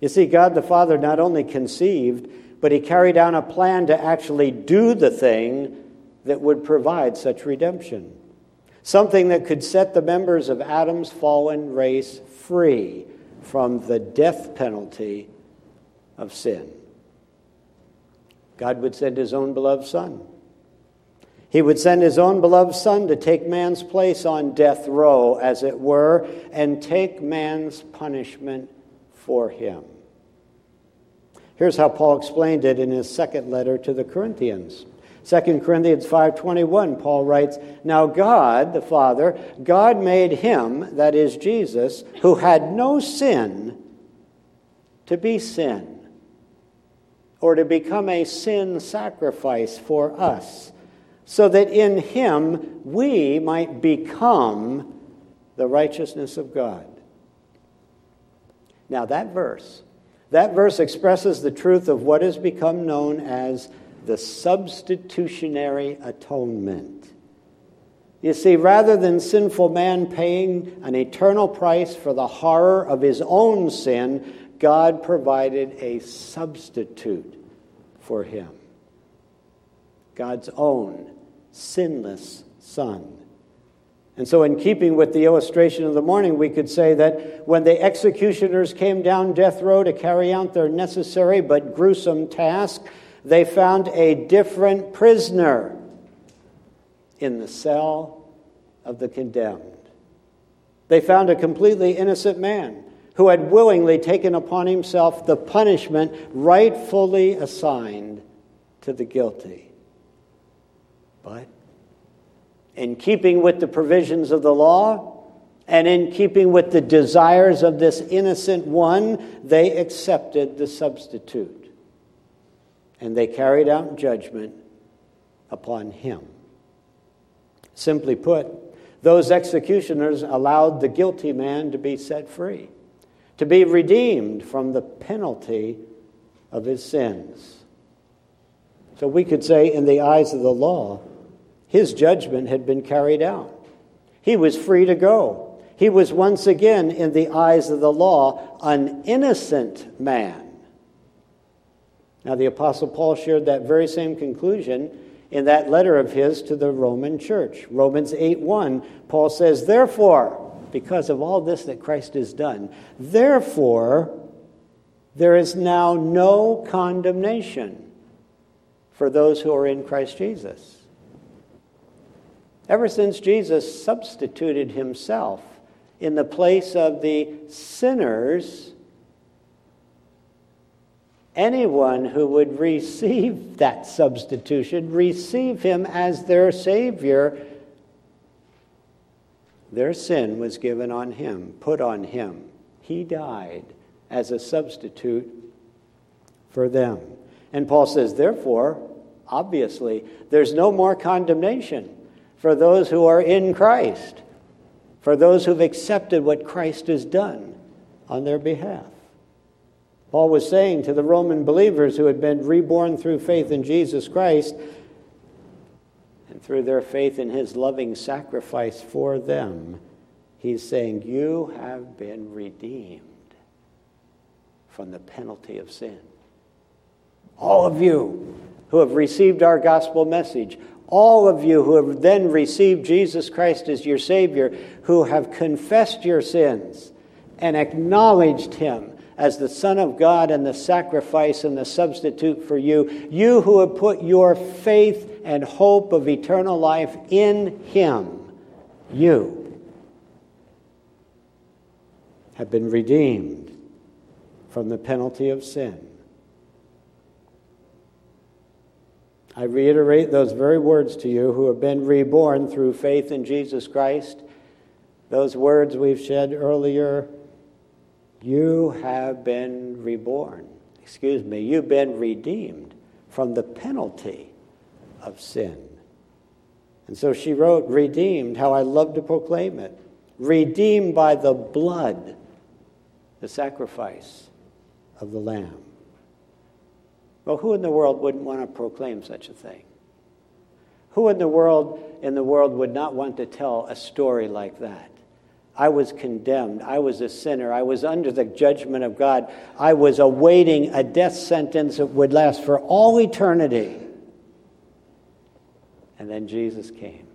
You 0.00 0.08
see, 0.08 0.26
God 0.26 0.54
the 0.54 0.62
Father 0.62 0.98
not 0.98 1.18
only 1.18 1.44
conceived, 1.44 2.28
but 2.60 2.72
he 2.72 2.78
carried 2.78 3.16
out 3.16 3.34
a 3.34 3.40
plan 3.40 3.86
to 3.86 3.98
actually 3.98 4.50
do 4.50 4.94
the 4.94 5.10
thing 5.10 5.74
that 6.26 6.42
would 6.42 6.62
provide 6.62 7.16
such 7.16 7.46
redemption. 7.46 8.14
Something 8.82 9.28
that 9.28 9.46
could 9.46 9.64
set 9.64 9.94
the 9.94 10.02
members 10.02 10.50
of 10.50 10.60
Adam's 10.60 11.10
fallen 11.10 11.72
race 11.72 12.20
free 12.40 13.06
from 13.40 13.86
the 13.86 13.98
death 13.98 14.54
penalty 14.54 15.30
of 16.18 16.34
sin. 16.34 16.70
God 18.58 18.82
would 18.82 18.94
send 18.94 19.16
his 19.16 19.32
own 19.32 19.54
beloved 19.54 19.86
Son. 19.86 20.20
He 21.50 21.62
would 21.62 21.78
send 21.78 22.02
his 22.02 22.18
own 22.18 22.40
beloved 22.40 22.74
Son 22.74 23.08
to 23.08 23.16
take 23.16 23.46
man's 23.46 23.82
place 23.82 24.26
on 24.26 24.54
death 24.54 24.86
row, 24.86 25.36
as 25.36 25.62
it 25.62 25.80
were, 25.80 26.26
and 26.52 26.82
take 26.82 27.22
man's 27.22 27.80
punishment 27.80 28.70
for 29.14 29.48
him. 29.48 29.84
Here's 31.56 31.76
how 31.76 31.88
Paul 31.88 32.18
explained 32.18 32.64
it 32.64 32.78
in 32.78 32.90
his 32.90 33.08
second 33.10 33.50
letter 33.50 33.78
to 33.78 33.92
the 33.92 34.04
Corinthians. 34.04 34.86
2 35.24 35.60
Corinthians 35.60 36.06
5:21 36.06 36.96
Paul 36.96 37.24
writes, 37.24 37.58
"Now 37.82 38.06
God, 38.06 38.72
the 38.72 38.80
Father, 38.80 39.36
God 39.62 40.00
made 40.00 40.32
him, 40.32 40.86
that 40.92 41.14
is 41.14 41.36
Jesus, 41.36 42.04
who 42.22 42.36
had 42.36 42.72
no 42.72 43.00
sin 43.00 43.76
to 45.06 45.16
be 45.16 45.38
sin 45.38 45.98
or 47.40 47.54
to 47.54 47.64
become 47.64 48.08
a 48.08 48.24
sin 48.24 48.80
sacrifice 48.80 49.78
for 49.78 50.12
us, 50.18 50.72
so 51.30 51.46
that 51.46 51.70
in 51.70 51.98
him 51.98 52.80
we 52.86 53.38
might 53.38 53.82
become 53.82 54.94
the 55.56 55.66
righteousness 55.66 56.38
of 56.38 56.54
God." 56.54 56.86
Now 58.88 59.04
that 59.04 59.34
verse, 59.34 59.82
that 60.30 60.54
verse 60.54 60.80
expresses 60.80 61.42
the 61.42 61.50
truth 61.50 61.86
of 61.86 62.02
what 62.02 62.22
has 62.22 62.38
become 62.38 62.86
known 62.86 63.20
as 63.20 63.68
the 64.06 64.16
substitutionary 64.16 65.98
atonement. 66.02 67.12
You 68.22 68.32
see, 68.32 68.56
rather 68.56 68.96
than 68.96 69.20
sinful 69.20 69.68
man 69.68 70.06
paying 70.06 70.80
an 70.82 70.94
eternal 70.94 71.46
price 71.46 71.94
for 71.94 72.14
the 72.14 72.26
horror 72.26 72.86
of 72.86 73.02
his 73.02 73.20
own 73.20 73.68
sin, 73.68 74.24
God 74.58 75.02
provided 75.02 75.76
a 75.78 75.98
substitute 75.98 77.34
for 78.00 78.22
him. 78.22 78.48
God's 80.14 80.48
own 80.56 81.10
sinless 81.58 82.44
Son. 82.60 83.18
And 84.16 84.26
so, 84.26 84.42
in 84.42 84.58
keeping 84.58 84.96
with 84.96 85.12
the 85.12 85.24
illustration 85.24 85.84
of 85.84 85.94
the 85.94 86.02
morning, 86.02 86.38
we 86.38 86.48
could 86.48 86.68
say 86.68 86.94
that 86.94 87.46
when 87.46 87.64
the 87.64 87.80
executioners 87.80 88.74
came 88.74 89.00
down 89.00 89.32
death 89.32 89.62
row 89.62 89.84
to 89.84 89.92
carry 89.92 90.32
out 90.32 90.54
their 90.54 90.68
necessary 90.68 91.40
but 91.40 91.74
gruesome 91.74 92.28
task, 92.28 92.82
they 93.24 93.44
found 93.44 93.88
a 93.88 94.26
different 94.26 94.92
prisoner 94.92 95.76
in 97.20 97.38
the 97.38 97.48
cell 97.48 98.28
of 98.84 98.98
the 98.98 99.08
condemned. 99.08 99.62
They 100.88 101.00
found 101.00 101.30
a 101.30 101.36
completely 101.36 101.92
innocent 101.92 102.38
man 102.38 102.84
who 103.14 103.28
had 103.28 103.50
willingly 103.50 103.98
taken 103.98 104.34
upon 104.34 104.66
himself 104.66 105.26
the 105.26 105.36
punishment 105.36 106.12
rightfully 106.32 107.34
assigned 107.34 108.22
to 108.80 108.92
the 108.92 109.04
guilty. 109.04 109.67
But 111.28 111.46
in 112.74 112.96
keeping 112.96 113.42
with 113.42 113.60
the 113.60 113.68
provisions 113.68 114.30
of 114.30 114.40
the 114.40 114.54
law, 114.54 115.24
and 115.66 115.86
in 115.86 116.10
keeping 116.10 116.52
with 116.52 116.72
the 116.72 116.80
desires 116.80 117.62
of 117.62 117.78
this 117.78 118.00
innocent 118.00 118.66
one, 118.66 119.46
they 119.46 119.76
accepted 119.76 120.56
the 120.56 120.66
substitute 120.66 121.70
and 123.00 123.16
they 123.16 123.26
carried 123.26 123.68
out 123.68 123.96
judgment 123.96 124.54
upon 125.50 125.90
him. 125.90 126.22
Simply 127.74 128.16
put, 128.16 128.46
those 129.02 129.30
executioners 129.30 130.22
allowed 130.22 130.80
the 130.80 130.88
guilty 130.88 131.32
man 131.32 131.70
to 131.72 131.78
be 131.78 131.96
set 131.96 132.28
free, 132.28 132.70
to 133.36 133.44
be 133.44 133.64
redeemed 133.64 134.42
from 134.42 134.72
the 134.72 134.82
penalty 134.82 135.76
of 136.50 136.64
his 136.64 136.82
sins. 136.82 137.58
So 138.98 139.06
we 139.06 139.24
could 139.24 139.44
say, 139.44 139.72
in 139.72 139.84
the 139.84 140.00
eyes 140.00 140.32
of 140.32 140.40
the 140.40 140.50
law, 140.50 141.00
his 141.68 141.94
judgment 141.94 142.48
had 142.48 142.66
been 142.66 142.82
carried 142.82 143.22
out. 143.22 143.54
He 144.20 144.36
was 144.36 144.56
free 144.56 144.84
to 144.86 144.94
go. 144.94 145.60
He 145.76 145.88
was 145.88 146.12
once 146.12 146.46
again, 146.46 146.90
in 146.90 147.12
the 147.12 147.28
eyes 147.28 147.70
of 147.70 147.80
the 147.80 147.92
law, 147.92 148.58
an 148.60 149.04
innocent 149.04 150.00
man 150.00 150.48
now, 152.28 152.34
the 152.34 152.46
Apostle 152.46 152.88
Paul 152.88 153.14
shared 153.14 153.46
that 153.46 153.62
very 153.62 153.86
same 153.86 154.16
conclusion 154.16 154.90
in 155.30 155.46
that 155.46 155.70
letter 155.70 155.98
of 155.98 156.12
his 156.12 156.42
to 156.42 156.56
the 156.56 156.70
Roman 156.70 157.18
church. 157.18 157.66
Romans 157.70 158.12
8 158.12 158.40
1, 158.40 158.80
Paul 159.08 159.30
says, 159.30 159.66
Therefore, 159.66 160.44
because 160.72 161.10
of 161.10 161.20
all 161.20 161.40
this 161.40 161.64
that 161.64 161.80
Christ 161.80 162.14
has 162.14 162.32
done, 162.32 162.68
therefore, 162.98 164.14
there 165.16 165.36
is 165.36 165.54
now 165.54 165.94
no 165.94 166.66
condemnation 166.68 167.90
for 168.92 169.08
those 169.08 169.40
who 169.40 169.54
are 169.54 169.66
in 169.66 169.84
Christ 169.84 170.18
Jesus. 170.18 170.77
Ever 172.68 172.88
since 172.88 173.18
Jesus 173.18 173.82
substituted 173.82 174.72
himself 174.72 175.42
in 176.00 176.14
the 176.14 176.24
place 176.24 176.76
of 176.76 177.00
the 177.00 177.28
sinners 177.48 178.72
anyone 181.34 182.04
who 182.04 182.26
would 182.26 182.58
receive 182.58 183.58
that 183.58 183.86
substitution, 183.86 184.92
receive 184.92 185.62
him 185.62 185.86
as 185.86 186.24
their 186.24 186.50
Savior, 186.50 187.38
their 189.70 189.94
sin 189.94 190.38
was 190.38 190.58
given 190.58 190.90
on 190.90 191.12
him, 191.12 191.54
put 191.60 191.80
on 191.80 192.04
him. 192.04 192.44
He 192.82 193.04
died 193.04 193.64
as 194.10 194.30
a 194.30 194.38
substitute 194.38 195.32
for 196.50 196.68
them. 196.68 196.98
And 197.52 197.68
Paul 197.68 197.86
says, 197.86 198.14
therefore, 198.14 198.90
obviously, 199.28 200.04
there's 200.30 200.52
no 200.52 200.72
more 200.72 200.96
condemnation 200.96 201.94
for 202.38 202.54
those 202.54 202.88
who 202.90 203.04
are 203.04 203.20
in 203.20 203.52
Christ, 203.52 204.22
for 205.00 205.16
those 205.16 205.44
who've 205.44 205.60
accepted 205.60 206.22
what 206.22 206.46
Christ 206.46 206.86
has 206.86 207.04
done 207.04 207.54
on 208.08 208.24
their 208.24 208.38
behalf. 208.38 208.86
Paul 210.10 210.30
was 210.30 210.48
saying 210.48 210.84
to 210.84 210.94
the 210.94 211.02
Roman 211.02 211.44
believers 211.44 211.96
who 211.96 212.06
had 212.06 212.20
been 212.20 212.46
reborn 212.46 212.96
through 212.96 213.18
faith 213.18 213.50
in 213.50 213.62
Jesus 213.62 214.08
Christ 214.08 214.54
and 216.30 216.42
through 216.42 216.62
their 216.62 216.80
faith 216.80 217.18
in 217.18 217.30
his 217.30 217.56
loving 217.56 217.94
sacrifice 217.94 218.80
for 218.80 219.18
them, 219.18 219.80
he's 220.38 220.66
saying, 220.66 221.02
You 221.02 221.52
have 221.56 221.98
been 221.98 222.32
redeemed 222.32 223.02
from 224.70 224.90
the 224.90 224.98
penalty 224.98 225.58
of 225.58 225.70
sin. 225.70 225.98
All 227.36 227.66
of 227.66 227.82
you 227.82 228.40
who 228.68 228.78
have 228.78 228.92
received 228.92 229.42
our 229.42 229.58
gospel 229.58 230.04
message, 230.04 230.58
all 230.88 231.28
of 231.28 231.44
you 231.44 231.62
who 231.62 231.76
have 231.76 232.00
then 232.00 232.30
received 232.30 232.86
Jesus 232.86 233.30
Christ 233.30 233.68
as 233.68 233.86
your 233.86 233.98
Savior, 233.98 234.56
who 234.82 235.04
have 235.04 235.30
confessed 235.30 236.04
your 236.04 236.22
sins 236.22 236.92
and 237.38 237.56
acknowledged 237.56 238.54
Him 238.54 238.92
as 239.18 239.36
the 239.36 239.48
Son 239.48 239.78
of 239.78 239.98
God 239.98 240.30
and 240.30 240.46
the 240.46 240.54
sacrifice 240.54 241.44
and 241.44 241.58
the 241.58 241.64
substitute 241.64 242.46
for 242.46 242.56
you, 242.56 243.08
you 243.10 243.42
who 243.42 243.60
have 243.60 243.76
put 243.76 244.02
your 244.02 244.34
faith 244.34 245.20
and 245.24 245.44
hope 245.44 245.92
of 245.92 246.08
eternal 246.08 246.58
life 246.58 246.96
in 247.10 247.62
Him, 247.64 248.32
you 248.92 249.60
have 252.36 252.50
been 252.50 252.70
redeemed 252.70 253.54
from 254.48 254.68
the 254.68 254.78
penalty 254.78 255.28
of 255.28 255.44
sin. 255.44 255.87
I 259.38 259.44
reiterate 259.44 260.10
those 260.10 260.32
very 260.32 260.58
words 260.58 260.96
to 260.96 261.08
you 261.08 261.32
who 261.32 261.46
have 261.46 261.60
been 261.60 261.86
reborn 261.86 262.48
through 262.48 262.72
faith 262.72 263.12
in 263.12 263.24
Jesus 263.24 263.68
Christ. 263.68 264.20
Those 265.10 265.36
words 265.36 265.76
we've 265.76 266.00
said 266.00 266.32
earlier 266.32 267.08
you 268.20 268.70
have 268.82 269.22
been 269.22 269.80
reborn. 269.80 270.48
Excuse 270.82 271.22
me, 271.22 271.40
you've 271.40 271.68
been 271.68 272.00
redeemed 272.00 272.74
from 273.10 273.34
the 273.34 273.44
penalty 273.44 274.30
of 275.00 275.20
sin. 275.20 275.68
And 276.88 276.98
so 276.98 277.12
she 277.12 277.32
wrote, 277.32 277.68
Redeemed, 277.68 278.38
how 278.38 278.52
I 278.52 278.62
love 278.62 278.94
to 278.94 279.02
proclaim 279.02 279.60
it. 279.60 279.78
Redeemed 280.18 280.96
by 280.96 281.14
the 281.14 281.32
blood, 281.32 282.16
the 283.20 283.28
sacrifice 283.28 284.30
of 284.98 285.12
the 285.12 285.20
Lamb. 285.20 285.67
Well, 287.28 287.36
who 287.36 287.52
in 287.52 287.60
the 287.60 287.70
world 287.70 288.00
wouldn't 288.00 288.24
want 288.24 288.40
to 288.40 288.46
proclaim 288.46 289.04
such 289.04 289.28
a 289.28 289.34
thing? 289.34 289.62
Who 290.92 291.10
in 291.10 291.18
the 291.18 291.28
world 291.28 291.98
in 292.00 292.14
the 292.14 292.24
world 292.24 292.54
would 292.54 292.72
not 292.72 292.94
want 292.94 293.18
to 293.18 293.26
tell 293.26 293.66
a 293.66 293.76
story 293.76 294.28
like 294.28 294.60
that? 294.60 294.90
I 295.54 295.68
was 295.68 295.92
condemned. 295.92 296.62
I 296.62 296.78
was 296.78 297.02
a 297.02 297.08
sinner. 297.10 297.52
I 297.52 297.60
was 297.60 297.84
under 297.84 298.10
the 298.10 298.24
judgment 298.24 298.82
of 298.82 298.96
God. 298.96 299.30
I 299.58 299.74
was 299.74 299.98
awaiting 299.98 300.72
a 300.74 300.82
death 300.82 301.14
sentence 301.16 301.76
that 301.76 301.88
would 301.88 302.14
last 302.14 302.42
for 302.42 302.60
all 302.60 302.98
eternity. 302.98 303.76
And 305.98 306.08
then 306.08 306.28
Jesus 306.28 306.70
came. 306.70 307.08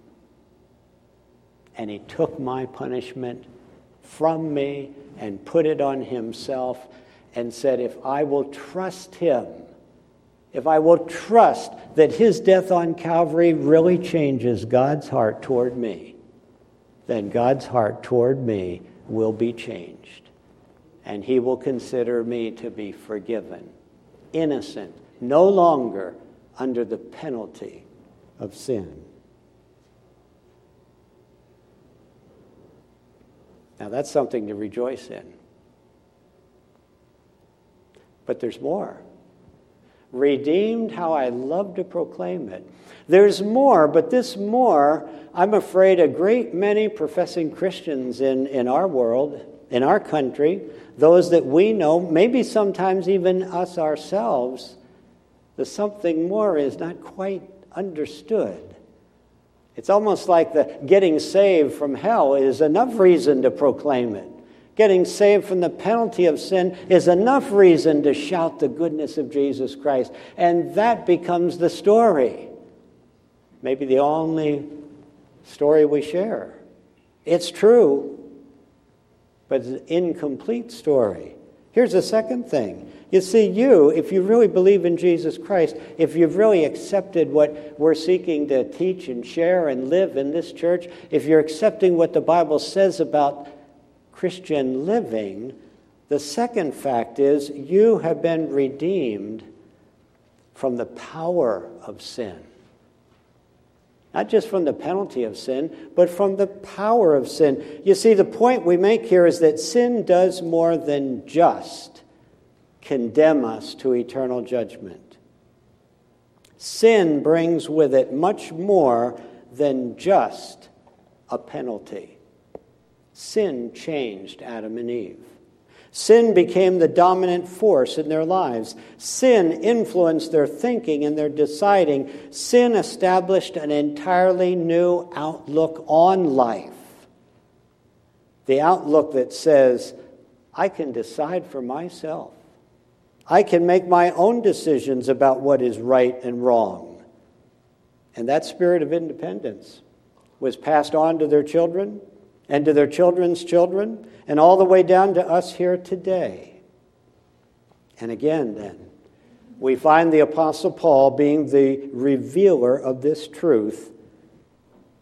And 1.76 1.90
he 1.90 1.98
took 1.98 2.40
my 2.40 2.68
punishment 2.68 3.46
from 4.04 4.54
me 4.54 4.92
and 5.18 5.44
put 5.44 5.66
it 5.66 5.82
on 5.82 6.04
himself 6.04 6.78
and 7.34 7.52
said, 7.52 7.80
If 7.80 7.96
I 8.06 8.26
will 8.26 8.44
trust 8.52 9.16
him, 9.16 9.48
if 10.54 10.68
I 10.68 10.80
will 10.80 11.00
trust 11.00 11.74
that 11.96 12.14
his 12.14 12.40
death 12.40 12.72
on 12.72 12.94
Calvary 12.94 13.54
really 13.54 13.98
changes 13.98 14.66
God's 14.66 15.10
heart 15.10 15.42
toward 15.42 15.76
me, 15.76 16.16
then 17.08 17.30
God's 17.30 17.66
heart 17.66 18.04
toward 18.04 18.46
me 18.46 18.82
will 19.08 19.34
be 19.34 19.52
changed. 19.52 20.30
And 21.06 21.24
he 21.24 21.40
will 21.40 21.58
consider 21.58 22.24
me 22.24 22.52
to 22.52 22.70
be 22.70 22.92
forgiven, 22.92 23.70
innocent, 24.32 24.96
no 25.20 25.50
longer 25.50 26.16
under 26.58 26.86
the 26.86 26.98
penalty 26.98 27.84
of 28.40 28.56
sin. 28.56 29.04
Now, 33.80 33.90
that's 33.90 34.10
something 34.10 34.48
to 34.48 34.56
rejoice 34.56 35.08
in. 35.08 35.34
But 38.26 38.40
there's 38.40 38.62
more. 38.62 39.02
Redeemed, 40.14 40.92
how 40.92 41.12
I 41.12 41.30
love 41.30 41.76
to 41.76 41.84
proclaim 41.84 42.48
it. 42.48 42.66
There's 43.10 43.42
more, 43.42 43.88
but 43.88 44.12
this 44.12 44.38
more, 44.38 45.10
I'm 45.34 45.54
afraid 45.54 46.00
a 46.00 46.08
great 46.08 46.54
many 46.54 46.88
professing 46.88 47.52
Christians 47.52 48.22
in, 48.22 48.48
in 48.48 48.68
our 48.68 48.88
world, 48.88 49.44
in 49.70 49.84
our 49.84 50.00
country, 50.00 50.62
those 50.98 51.32
that 51.32 51.46
we 51.46 51.74
know, 51.74 52.00
maybe 52.00 52.44
sometimes 52.44 53.10
even 53.10 53.44
us 53.44 53.78
ourselves, 53.80 54.76
the 55.56 55.66
something 55.66 56.28
more 56.28 56.58
is 56.58 56.78
not 56.78 57.02
quite 57.02 57.42
understood. 57.72 58.76
It's 59.76 59.90
almost 59.90 60.30
like 60.30 60.54
the 60.54 60.78
getting 60.86 61.20
saved 61.20 61.74
from 61.74 61.96
hell 61.96 62.36
is 62.36 62.62
enough 62.62 63.00
reason 63.00 63.42
to 63.42 63.52
proclaim 63.52 64.16
it. 64.16 64.30
Getting 64.76 65.06
saved 65.06 65.46
from 65.46 65.60
the 65.60 65.70
penalty 65.70 66.26
of 66.26 66.40
sin 66.40 66.76
is 66.90 67.08
enough 67.08 67.52
reason 67.52 68.02
to 68.04 68.14
shout 68.14 68.60
the 68.60 68.68
goodness 68.68 69.18
of 69.18 69.32
Jesus 69.32 69.76
Christ. 69.76 70.12
And 70.36 70.74
that 70.76 71.06
becomes 71.06 71.60
the 71.60 71.70
story. 71.70 72.48
Maybe 73.62 73.86
the 73.86 74.00
only 74.00 74.68
story 75.44 75.86
we 75.86 76.02
share. 76.02 76.54
It's 77.24 77.52
true, 77.52 78.20
but 79.48 79.62
it's 79.62 79.70
an 79.70 79.84
incomplete 79.88 80.72
story. 80.72 81.36
Here's 81.72 81.92
the 81.92 82.02
second 82.02 82.50
thing. 82.50 82.92
You 83.12 83.22
see, 83.22 83.48
you, 83.48 83.90
if 83.90 84.12
you 84.12 84.24
really 84.24 84.48
believe 84.48 84.86
in 84.86 84.98
Jesus 84.98 85.38
Christ, 85.38 85.76
if 86.00 86.16
you've 86.16 86.36
really 86.36 86.66
accepted 86.66 87.30
what 87.30 87.80
we're 87.80 87.94
seeking 87.94 88.48
to 88.48 88.70
teach 88.72 89.08
and 89.08 89.26
share 89.26 89.68
and 89.68 89.90
live 89.90 90.18
in 90.18 90.32
this 90.32 90.52
church, 90.52 90.88
if 91.12 91.26
you're 91.26 91.40
accepting 91.40 91.96
what 91.96 92.14
the 92.14 92.22
Bible 92.22 92.58
says 92.58 93.00
about 93.00 93.48
Christian 94.24 94.86
living, 94.86 95.52
the 96.08 96.18
second 96.18 96.74
fact 96.74 97.20
is 97.20 97.50
you 97.50 97.98
have 97.98 98.22
been 98.22 98.50
redeemed 98.54 99.44
from 100.56 100.78
the 100.78 100.86
power 100.86 101.70
of 101.82 102.02
sin. 102.02 102.42
Not 104.14 104.30
just 104.30 104.48
from 104.48 104.64
the 104.64 104.72
penalty 104.72 105.26
of 105.26 105.38
sin, 105.38 105.90
but 105.94 106.10
from 106.10 106.38
the 106.38 106.48
power 106.48 107.18
of 107.18 107.28
sin. 107.28 107.82
You 107.84 107.96
see, 107.96 108.14
the 108.14 108.24
point 108.24 108.66
we 108.66 108.78
make 108.78 109.04
here 109.04 109.26
is 109.26 109.42
that 109.42 109.60
sin 109.60 110.06
does 110.06 110.42
more 110.42 110.78
than 110.78 111.28
just 111.28 112.04
condemn 112.82 113.44
us 113.44 113.76
to 113.76 113.94
eternal 113.94 114.42
judgment. 114.42 115.18
Sin 116.56 117.22
brings 117.22 117.68
with 117.68 117.94
it 117.94 118.14
much 118.14 118.54
more 118.54 119.20
than 119.52 119.98
just 119.98 120.70
a 121.28 121.38
penalty. 121.38 122.13
Sin 123.14 123.72
changed 123.74 124.42
Adam 124.42 124.78
and 124.78 124.90
Eve. 124.90 125.20
Sin 125.92 126.34
became 126.34 126.80
the 126.80 126.88
dominant 126.88 127.48
force 127.48 128.00
in 128.00 128.10
their 128.10 128.26
lives. 128.26 128.76
Sin 128.98 129.52
influenced 129.52 130.32
their 130.32 130.48
thinking 130.48 131.06
and 131.06 131.16
their 131.16 131.30
deciding. 131.30 132.10
Sin 132.32 132.76
established 132.76 133.56
an 133.56 133.70
entirely 133.70 134.56
new 134.56 135.08
outlook 135.16 135.86
on 135.88 136.36
life. 136.36 136.74
The 138.48 138.62
outlook 138.62 139.14
that 139.14 139.32
says, 139.32 139.94
I 140.52 140.68
can 140.68 140.92
decide 140.92 141.46
for 141.46 141.62
myself. 141.62 142.32
I 143.28 143.44
can 143.44 143.68
make 143.68 143.88
my 143.88 144.10
own 144.12 144.42
decisions 144.42 145.08
about 145.10 145.42
what 145.42 145.62
is 145.62 145.78
right 145.78 146.16
and 146.24 146.44
wrong. 146.44 147.04
And 148.16 148.28
that 148.30 148.46
spirit 148.46 148.82
of 148.82 148.92
independence 148.92 149.84
was 150.40 150.58
passed 150.58 150.96
on 150.96 151.20
to 151.20 151.28
their 151.28 151.44
children 151.44 152.02
and 152.50 152.66
to 152.66 152.74
their 152.74 152.88
children's 152.88 153.44
children, 153.44 154.08
and 154.28 154.40
all 154.40 154.58
the 154.58 154.66
way 154.66 154.84
down 154.84 155.14
to 155.14 155.26
us 155.26 155.54
here 155.56 155.78
today. 155.78 156.62
And 158.00 158.12
again, 158.12 158.56
then, 158.56 158.90
we 159.60 159.76
find 159.76 160.12
the 160.12 160.20
Apostle 160.20 160.72
Paul 160.72 161.12
being 161.12 161.50
the 161.50 161.90
revealer 161.94 162.78
of 162.78 163.02
this 163.02 163.28
truth 163.28 163.92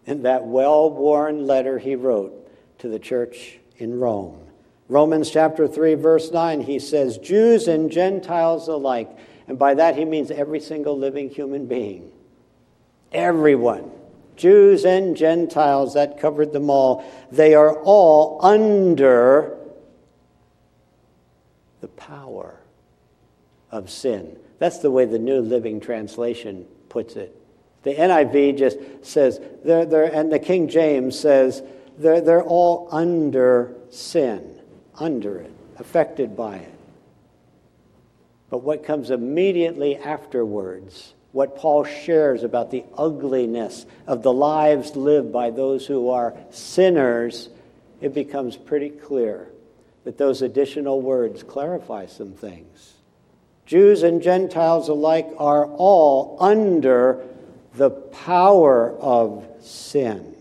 in 0.05 0.23
that 0.23 0.45
well 0.45 0.89
worn 0.89 1.47
letter 1.47 1.79
he 1.79 1.95
wrote 1.95 2.33
to 2.79 2.87
the 2.87 2.99
church 2.99 3.59
in 3.77 3.99
Rome. 3.99 4.39
Romans 4.87 5.31
chapter 5.31 5.67
3, 5.67 5.93
verse 5.95 6.31
9, 6.31 6.61
he 6.61 6.77
says, 6.77 7.17
Jews 7.17 7.67
and 7.67 7.89
Gentiles 7.89 8.67
alike. 8.67 9.09
And 9.47 9.57
by 9.57 9.73
that 9.75 9.95
he 9.95 10.05
means 10.05 10.31
every 10.31 10.59
single 10.59 10.97
living 10.97 11.29
human 11.29 11.65
being. 11.65 12.11
Everyone 13.11 13.91
Jews 14.41 14.85
and 14.85 15.15
Gentiles, 15.15 15.93
that 15.93 16.19
covered 16.19 16.51
them 16.51 16.71
all. 16.71 17.05
They 17.31 17.53
are 17.53 17.77
all 17.83 18.43
under 18.43 19.55
the 21.79 21.87
power 21.87 22.59
of 23.69 23.91
sin. 23.91 24.37
That's 24.57 24.79
the 24.79 24.89
way 24.89 25.05
the 25.05 25.19
New 25.19 25.41
Living 25.41 25.79
Translation 25.79 26.65
puts 26.89 27.15
it. 27.15 27.37
The 27.83 27.93
NIV 27.93 28.57
just 28.57 28.77
says, 29.03 29.39
they're, 29.63 29.85
they're, 29.85 30.05
and 30.05 30.31
the 30.31 30.39
King 30.39 30.67
James 30.67 31.17
says, 31.19 31.61
they're, 31.99 32.21
they're 32.21 32.43
all 32.43 32.87
under 32.91 33.75
sin, 33.91 34.59
under 34.95 35.37
it, 35.37 35.53
affected 35.77 36.35
by 36.35 36.57
it. 36.57 36.73
But 38.49 38.63
what 38.63 38.83
comes 38.83 39.11
immediately 39.11 39.97
afterwards 39.97 41.13
what 41.31 41.57
Paul 41.57 41.85
shares 41.85 42.43
about 42.43 42.71
the 42.71 42.83
ugliness 42.97 43.85
of 44.05 44.23
the 44.23 44.33
lives 44.33 44.95
lived 44.95 45.31
by 45.31 45.49
those 45.49 45.85
who 45.85 46.09
are 46.09 46.35
sinners, 46.49 47.49
it 48.01 48.13
becomes 48.13 48.57
pretty 48.57 48.89
clear 48.89 49.47
that 50.03 50.17
those 50.17 50.41
additional 50.41 51.01
words 51.01 51.43
clarify 51.43 52.07
some 52.07 52.33
things. 52.33 52.93
Jews 53.65 54.03
and 54.03 54.21
Gentiles 54.21 54.89
alike 54.89 55.29
are 55.37 55.65
all 55.65 56.35
under 56.39 57.25
the 57.75 57.89
power 57.89 58.91
of 58.99 59.47
sin. 59.61 60.35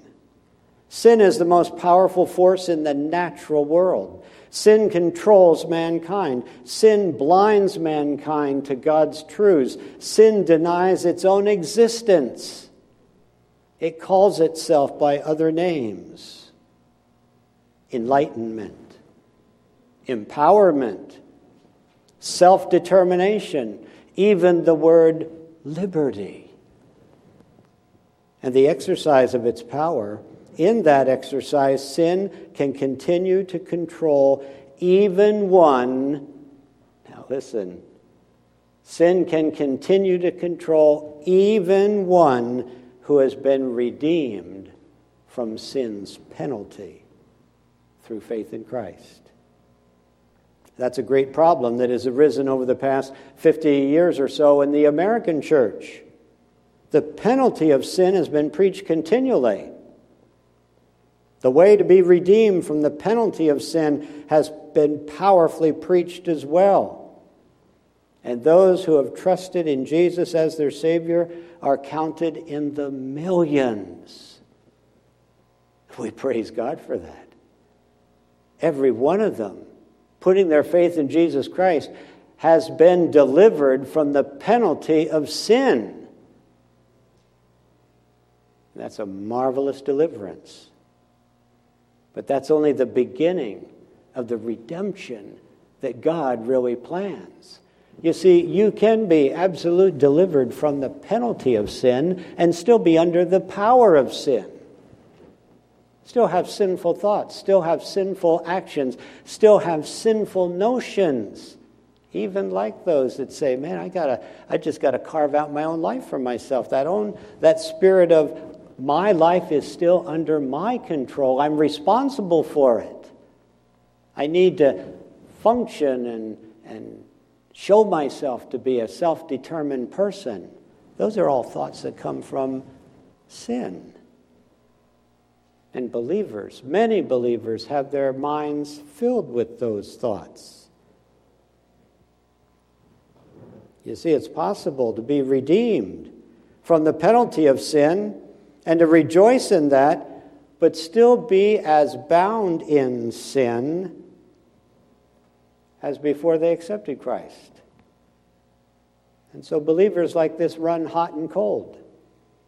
Sin 0.88 1.20
is 1.20 1.38
the 1.38 1.44
most 1.44 1.76
powerful 1.76 2.26
force 2.26 2.68
in 2.68 2.82
the 2.82 2.94
natural 2.94 3.64
world. 3.64 4.19
Sin 4.50 4.90
controls 4.90 5.66
mankind. 5.66 6.42
Sin 6.64 7.16
blinds 7.16 7.78
mankind 7.78 8.66
to 8.66 8.74
God's 8.74 9.22
truths. 9.22 9.76
Sin 10.00 10.44
denies 10.44 11.04
its 11.04 11.24
own 11.24 11.46
existence. 11.46 12.68
It 13.78 14.00
calls 14.00 14.40
itself 14.40 14.98
by 14.98 15.18
other 15.18 15.50
names 15.52 16.36
enlightenment, 17.92 18.98
empowerment, 20.06 21.16
self 22.20 22.70
determination, 22.70 23.84
even 24.16 24.64
the 24.64 24.74
word 24.74 25.28
liberty. 25.64 26.50
And 28.42 28.54
the 28.54 28.68
exercise 28.68 29.34
of 29.34 29.44
its 29.44 29.62
power 29.62 30.20
in 30.60 30.82
that 30.82 31.08
exercise, 31.08 31.94
sin 31.94 32.30
can 32.52 32.74
continue 32.74 33.44
to 33.44 33.58
control 33.58 34.44
even 34.78 35.48
one. 35.48 36.28
Now, 37.08 37.24
listen. 37.30 37.82
Sin 38.82 39.24
can 39.24 39.52
continue 39.52 40.18
to 40.18 40.30
control 40.30 41.22
even 41.24 42.06
one 42.06 42.70
who 43.02 43.18
has 43.18 43.34
been 43.34 43.74
redeemed 43.74 44.70
from 45.28 45.56
sin's 45.56 46.18
penalty 46.18 47.04
through 48.02 48.20
faith 48.20 48.52
in 48.52 48.64
Christ. 48.64 49.30
That's 50.76 50.98
a 50.98 51.02
great 51.02 51.32
problem 51.32 51.78
that 51.78 51.88
has 51.88 52.06
arisen 52.06 52.50
over 52.50 52.66
the 52.66 52.74
past 52.74 53.14
50 53.36 53.70
years 53.70 54.20
or 54.20 54.28
so 54.28 54.60
in 54.60 54.72
the 54.72 54.84
American 54.84 55.40
church. 55.40 56.02
The 56.90 57.00
penalty 57.00 57.70
of 57.70 57.86
sin 57.86 58.14
has 58.14 58.28
been 58.28 58.50
preached 58.50 58.84
continually. 58.84 59.69
The 61.40 61.50
way 61.50 61.76
to 61.76 61.84
be 61.84 62.02
redeemed 62.02 62.66
from 62.66 62.82
the 62.82 62.90
penalty 62.90 63.48
of 63.48 63.62
sin 63.62 64.24
has 64.28 64.50
been 64.74 65.06
powerfully 65.06 65.72
preached 65.72 66.28
as 66.28 66.44
well. 66.44 67.22
And 68.22 68.44
those 68.44 68.84
who 68.84 68.96
have 68.96 69.14
trusted 69.14 69.66
in 69.66 69.86
Jesus 69.86 70.34
as 70.34 70.56
their 70.56 70.70
Savior 70.70 71.30
are 71.62 71.78
counted 71.78 72.36
in 72.36 72.74
the 72.74 72.90
millions. 72.90 74.40
We 75.98 76.10
praise 76.10 76.50
God 76.50 76.80
for 76.80 76.98
that. 76.98 77.28
every 78.62 78.90
one 78.90 79.20
of 79.20 79.36
them, 79.36 79.58
putting 80.20 80.48
their 80.48 80.64
faith 80.64 80.98
in 80.98 81.08
Jesus 81.08 81.48
Christ, 81.48 81.90
has 82.38 82.70
been 82.70 83.10
delivered 83.10 83.86
from 83.86 84.12
the 84.12 84.24
penalty 84.24 85.10
of 85.10 85.28
sin. 85.28 86.06
That's 88.74 88.98
a 88.98 89.06
marvelous 89.06 89.82
deliverance. 89.82 90.69
But 92.14 92.26
that's 92.26 92.50
only 92.50 92.72
the 92.72 92.86
beginning 92.86 93.66
of 94.14 94.28
the 94.28 94.36
redemption 94.36 95.36
that 95.80 96.00
God 96.00 96.46
really 96.46 96.76
plans. 96.76 97.60
You 98.02 98.12
see, 98.12 98.40
you 98.44 98.72
can 98.72 99.08
be 99.08 99.32
absolute 99.32 99.98
delivered 99.98 100.54
from 100.54 100.80
the 100.80 100.88
penalty 100.88 101.54
of 101.54 101.70
sin 101.70 102.24
and 102.36 102.54
still 102.54 102.78
be 102.78 102.96
under 102.96 103.24
the 103.24 103.40
power 103.40 103.96
of 103.96 104.12
sin. 104.12 104.46
Still 106.04 106.28
have 106.28 106.50
sinful 106.50 106.94
thoughts, 106.94 107.36
still 107.36 107.62
have 107.62 107.84
sinful 107.84 108.42
actions, 108.46 108.96
still 109.24 109.58
have 109.58 109.86
sinful 109.86 110.48
notions. 110.48 111.56
Even 112.12 112.50
like 112.50 112.84
those 112.84 113.18
that 113.18 113.32
say, 113.32 113.54
"Man, 113.54 113.78
I 113.78 113.88
gotta, 113.88 114.20
I 114.48 114.56
just 114.56 114.80
got 114.80 114.90
to 114.92 114.98
carve 114.98 115.36
out 115.36 115.52
my 115.52 115.62
own 115.62 115.80
life 115.80 116.06
for 116.06 116.18
myself." 116.18 116.70
That 116.70 116.88
own, 116.88 117.16
that 117.40 117.60
spirit 117.60 118.10
of 118.10 118.49
my 118.80 119.12
life 119.12 119.52
is 119.52 119.70
still 119.70 120.08
under 120.08 120.40
my 120.40 120.78
control. 120.78 121.40
I'm 121.40 121.56
responsible 121.56 122.42
for 122.42 122.80
it. 122.80 123.10
I 124.16 124.26
need 124.26 124.58
to 124.58 124.84
function 125.42 126.06
and 126.06 126.36
and 126.64 127.04
show 127.52 127.84
myself 127.84 128.48
to 128.50 128.58
be 128.58 128.80
a 128.80 128.88
self 128.88 129.28
determined 129.28 129.90
person. 129.90 130.50
Those 130.96 131.18
are 131.18 131.28
all 131.28 131.42
thoughts 131.42 131.82
that 131.82 131.96
come 131.96 132.22
from 132.22 132.62
sin. 133.28 133.92
And 135.72 135.90
believers, 135.90 136.62
many 136.64 137.00
believers, 137.00 137.66
have 137.66 137.90
their 137.90 138.12
minds 138.12 138.78
filled 138.94 139.30
with 139.30 139.60
those 139.60 139.96
thoughts. 139.96 140.68
You 143.84 143.94
see, 143.94 144.10
it's 144.10 144.28
possible 144.28 144.92
to 144.92 145.02
be 145.02 145.22
redeemed 145.22 146.12
from 146.62 146.84
the 146.84 146.92
penalty 146.92 147.46
of 147.46 147.60
sin 147.60 148.20
and 148.66 148.80
to 148.80 148.86
rejoice 148.86 149.50
in 149.50 149.70
that, 149.70 150.06
but 150.58 150.76
still 150.76 151.16
be 151.16 151.58
as 151.58 151.96
bound 152.08 152.62
in 152.62 153.12
sin 153.12 154.04
as 155.82 155.98
before 155.98 156.38
they 156.38 156.52
accepted 156.52 157.00
Christ. 157.00 157.52
And 159.32 159.44
so 159.44 159.60
believers 159.60 160.14
like 160.14 160.38
this 160.38 160.56
run 160.56 160.86
hot 160.86 161.12
and 161.12 161.30
cold. 161.30 161.78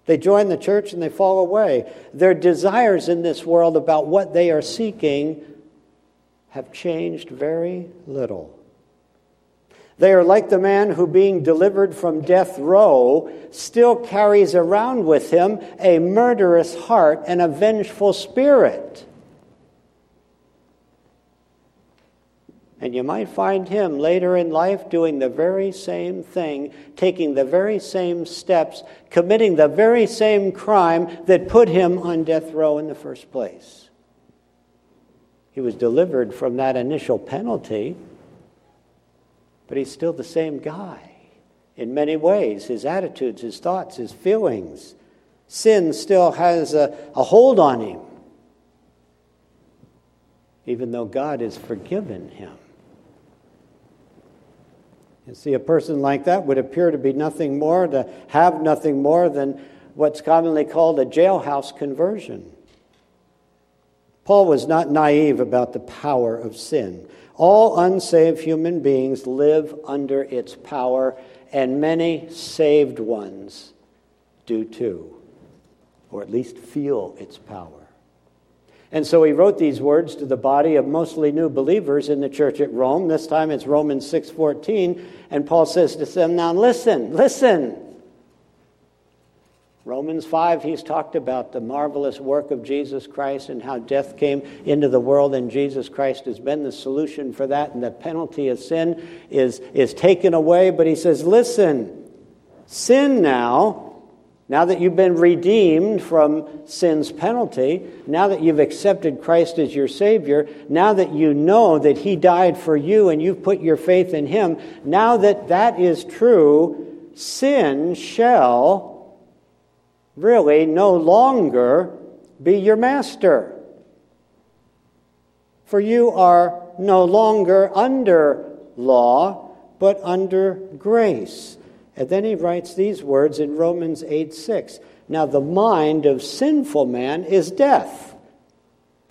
They 0.07 0.19
join 0.19 0.49
the 0.49 0.57
church 0.57 0.93
and 0.93 1.01
they 1.01 1.09
fall 1.09 1.39
away. 1.39 1.91
Their 2.13 2.35
desires 2.35 3.09
in 3.09 3.23
this 3.23 3.45
world 3.45 3.77
about 3.77 4.07
what 4.07 4.35
they 4.35 4.51
are 4.51 4.63
seeking 4.63 5.45
have 6.51 6.73
changed 6.73 7.31
very 7.31 7.89
little. 8.07 8.59
They 10.03 10.15
are 10.15 10.25
like 10.25 10.49
the 10.49 10.59
man 10.59 10.91
who, 10.91 11.07
being 11.07 11.45
delivered 11.45 11.95
from 11.95 12.23
death 12.23 12.59
row, 12.59 13.31
still 13.53 13.95
carries 13.95 14.53
around 14.53 15.07
with 15.07 15.31
him 15.31 15.61
a 15.79 16.01
murderous 16.01 16.75
heart 16.75 17.23
and 17.29 17.41
a 17.41 17.47
vengeful 17.47 18.13
spirit. 18.13 19.07
And 22.81 22.97
you 22.97 23.05
might 23.05 23.29
find 23.29 23.69
him 23.69 24.01
later 24.01 24.37
in 24.37 24.51
life 24.51 24.91
doing 24.91 25.21
the 25.21 25.29
very 25.29 25.71
same 25.71 26.25
thing, 26.25 26.75
taking 26.97 27.35
the 27.35 27.45
very 27.45 27.79
same 27.79 28.27
steps, 28.27 28.83
committing 29.09 29.55
the 29.55 29.69
very 29.69 30.09
same 30.09 30.51
crime 30.51 31.17
that 31.27 31.47
put 31.47 31.69
him 31.69 31.99
on 31.99 32.25
death 32.25 32.51
row 32.51 32.79
in 32.79 32.89
the 32.89 32.97
first 32.97 33.31
place. 33.31 33.89
He 35.53 35.61
was 35.61 35.77
delivered 35.77 36.35
from 36.35 36.57
that 36.57 36.75
initial 36.75 37.21
penalty, 37.21 37.95
but 39.69 39.77
he's 39.77 39.91
still 39.91 40.13
the 40.13 40.25
same 40.25 40.59
guy 40.59 41.13
in 41.77 41.95
many 41.95 42.17
ways 42.17 42.67
his 42.67 42.85
attitudes, 42.85 43.43
his 43.43 43.59
thoughts, 43.59 43.97
his 43.97 44.13
feelings. 44.13 44.95
Sin 45.49 45.93
still 45.93 46.33
has 46.33 46.75
a, 46.75 46.97
a 47.15 47.23
hold 47.23 47.61
on 47.61 47.81
him, 47.81 48.01
even 50.67 50.93
though 50.93 51.05
God 51.05 51.41
has 51.41 51.57
forgiven 51.57 52.29
him. 52.31 52.53
You 55.27 55.35
see, 55.35 55.55
a 55.55 55.61
person 55.61 56.01
like 56.01 56.25
that 56.25 56.47
would 56.47 56.59
appear 56.59 56.91
to 56.91 56.99
be 56.99 57.13
nothing 57.13 57.59
more, 57.59 57.87
to 57.87 58.09
have 58.29 58.61
nothing 58.61 59.03
more 59.03 59.29
than 59.29 59.61
what's 59.95 60.21
commonly 60.21 60.65
called 60.65 60.99
a 60.99 61.07
jailhouse 61.07 61.77
conversion. 61.77 62.51
Paul 64.25 64.47
was 64.47 64.67
not 64.67 64.91
naive 64.91 65.41
about 65.41 65.73
the 65.73 65.81
power 65.81 66.37
of 66.37 66.57
sin. 66.57 67.09
All 67.37 67.79
unsaved 67.79 68.41
human 68.41 68.81
beings 68.81 69.27
live 69.27 69.75
under 69.85 70.23
its 70.23 70.55
power, 70.55 71.17
and 71.53 71.81
many 71.81 72.29
saved 72.31 72.99
ones 72.99 73.73
do 74.47 74.65
too, 74.65 75.17
or 76.11 76.23
at 76.23 76.31
least 76.31 76.59
feel 76.59 77.17
its 77.19 77.39
power. 77.39 77.89
And 78.93 79.07
so 79.07 79.25
he 79.25 79.33
wrote 79.33 79.57
these 79.57 79.81
words 79.81 80.15
to 80.17 80.27
the 80.27 80.37
body 80.37 80.77
of 80.77 80.87
mostly 80.87 81.33
new 81.33 81.49
believers 81.49 82.11
in 82.11 82.21
the 82.21 82.29
church 82.29 82.61
at 82.61 82.73
Rome. 82.73 83.09
This 83.09 83.27
time 83.27 83.51
it's 83.51 83.67
Romans 83.67 84.07
6:14, 84.07 85.01
and 85.31 85.47
Paul 85.47 85.65
says 85.65 85.97
to 85.97 86.05
them, 86.05 86.37
"Now 86.37 86.53
listen, 86.53 87.17
listen. 87.17 87.77
Romans 89.85 90.25
5, 90.25 90.63
he's 90.63 90.83
talked 90.83 91.17
about 91.17 91.53
the 91.53 91.61
marvelous 91.61 92.21
work 92.21 92.53
of 92.53 92.63
Jesus 92.63 93.09
Christ 93.09 93.49
and 93.49 93.61
how 93.61 93.79
death 93.79 94.17
came 94.17 94.41
into 94.65 94.89
the 94.89 95.01
world, 95.01 95.35
and 95.35 95.51
Jesus 95.51 95.89
Christ 95.89 96.27
has 96.27 96.39
been 96.39 96.63
the 96.63 96.71
solution 96.71 97.33
for 97.33 97.49
that, 97.49 97.75
and 97.75 97.83
the 97.83 97.91
penalty 97.91 98.49
of 98.49 98.61
sin 98.61 99.21
is, 99.29 99.59
is 99.75 99.93
taken 99.93 100.35
away. 100.35 100.71
But 100.71 100.87
he 100.87 100.95
says, 100.95 101.25
Listen, 101.25 102.09
sin 102.67 103.23
now 103.23 103.93
now 104.53 104.67
that 104.67 104.83
you've 104.83 104.97
been 104.97 105.17
redeemed 105.17 106.03
from 106.03 106.47
sin's 106.67 107.11
penalty, 107.11 107.87
now 108.07 108.29
that 108.29 108.43
you've 108.43 108.59
accepted 108.59 109.23
Christ 109.23 109.59
as 109.59 109.75
your 109.75 109.89
Savior, 109.89 110.47
now 110.69 110.93
that 110.93 111.11
you 111.13 111.33
know 111.33 111.79
that 111.79 111.97
He 111.97 112.17
died 112.17 112.59
for 112.59 112.77
you 112.77 113.09
and 113.09 113.23
you've 113.23 113.43
put 113.43 113.63
your 113.63 113.79
faith 113.79 114.13
in 114.13 114.27
Him, 114.27 114.59
now 114.85 115.17
that 115.17 115.49
that 115.49 115.81
is 115.81 116.05
true, 116.05 117.11
sin 117.15 117.95
shall 117.95 118.92
really 120.17 120.67
no 120.67 120.95
longer 120.95 121.97
be 122.43 122.59
your 122.59 122.77
master. 122.77 123.59
For 125.65 125.81
you 125.81 126.11
are 126.11 126.63
no 126.79 127.05
longer 127.05 127.71
under 127.75 128.59
law, 128.77 129.51
but 129.79 130.01
under 130.03 130.55
grace. 130.77 131.57
And 131.97 132.09
then 132.09 132.25
he 132.25 132.35
writes 132.35 132.75
these 132.75 133.03
words 133.03 133.39
in 133.39 133.57
Romans 133.57 134.03
8 134.03 134.35
6. 134.35 134.81
Now, 135.09 135.27
the 135.27 135.41
mind 135.41 136.07
of 136.07 136.23
sinful 136.23 136.87
man 136.87 137.25
is 137.25 137.51
death, 137.51 138.15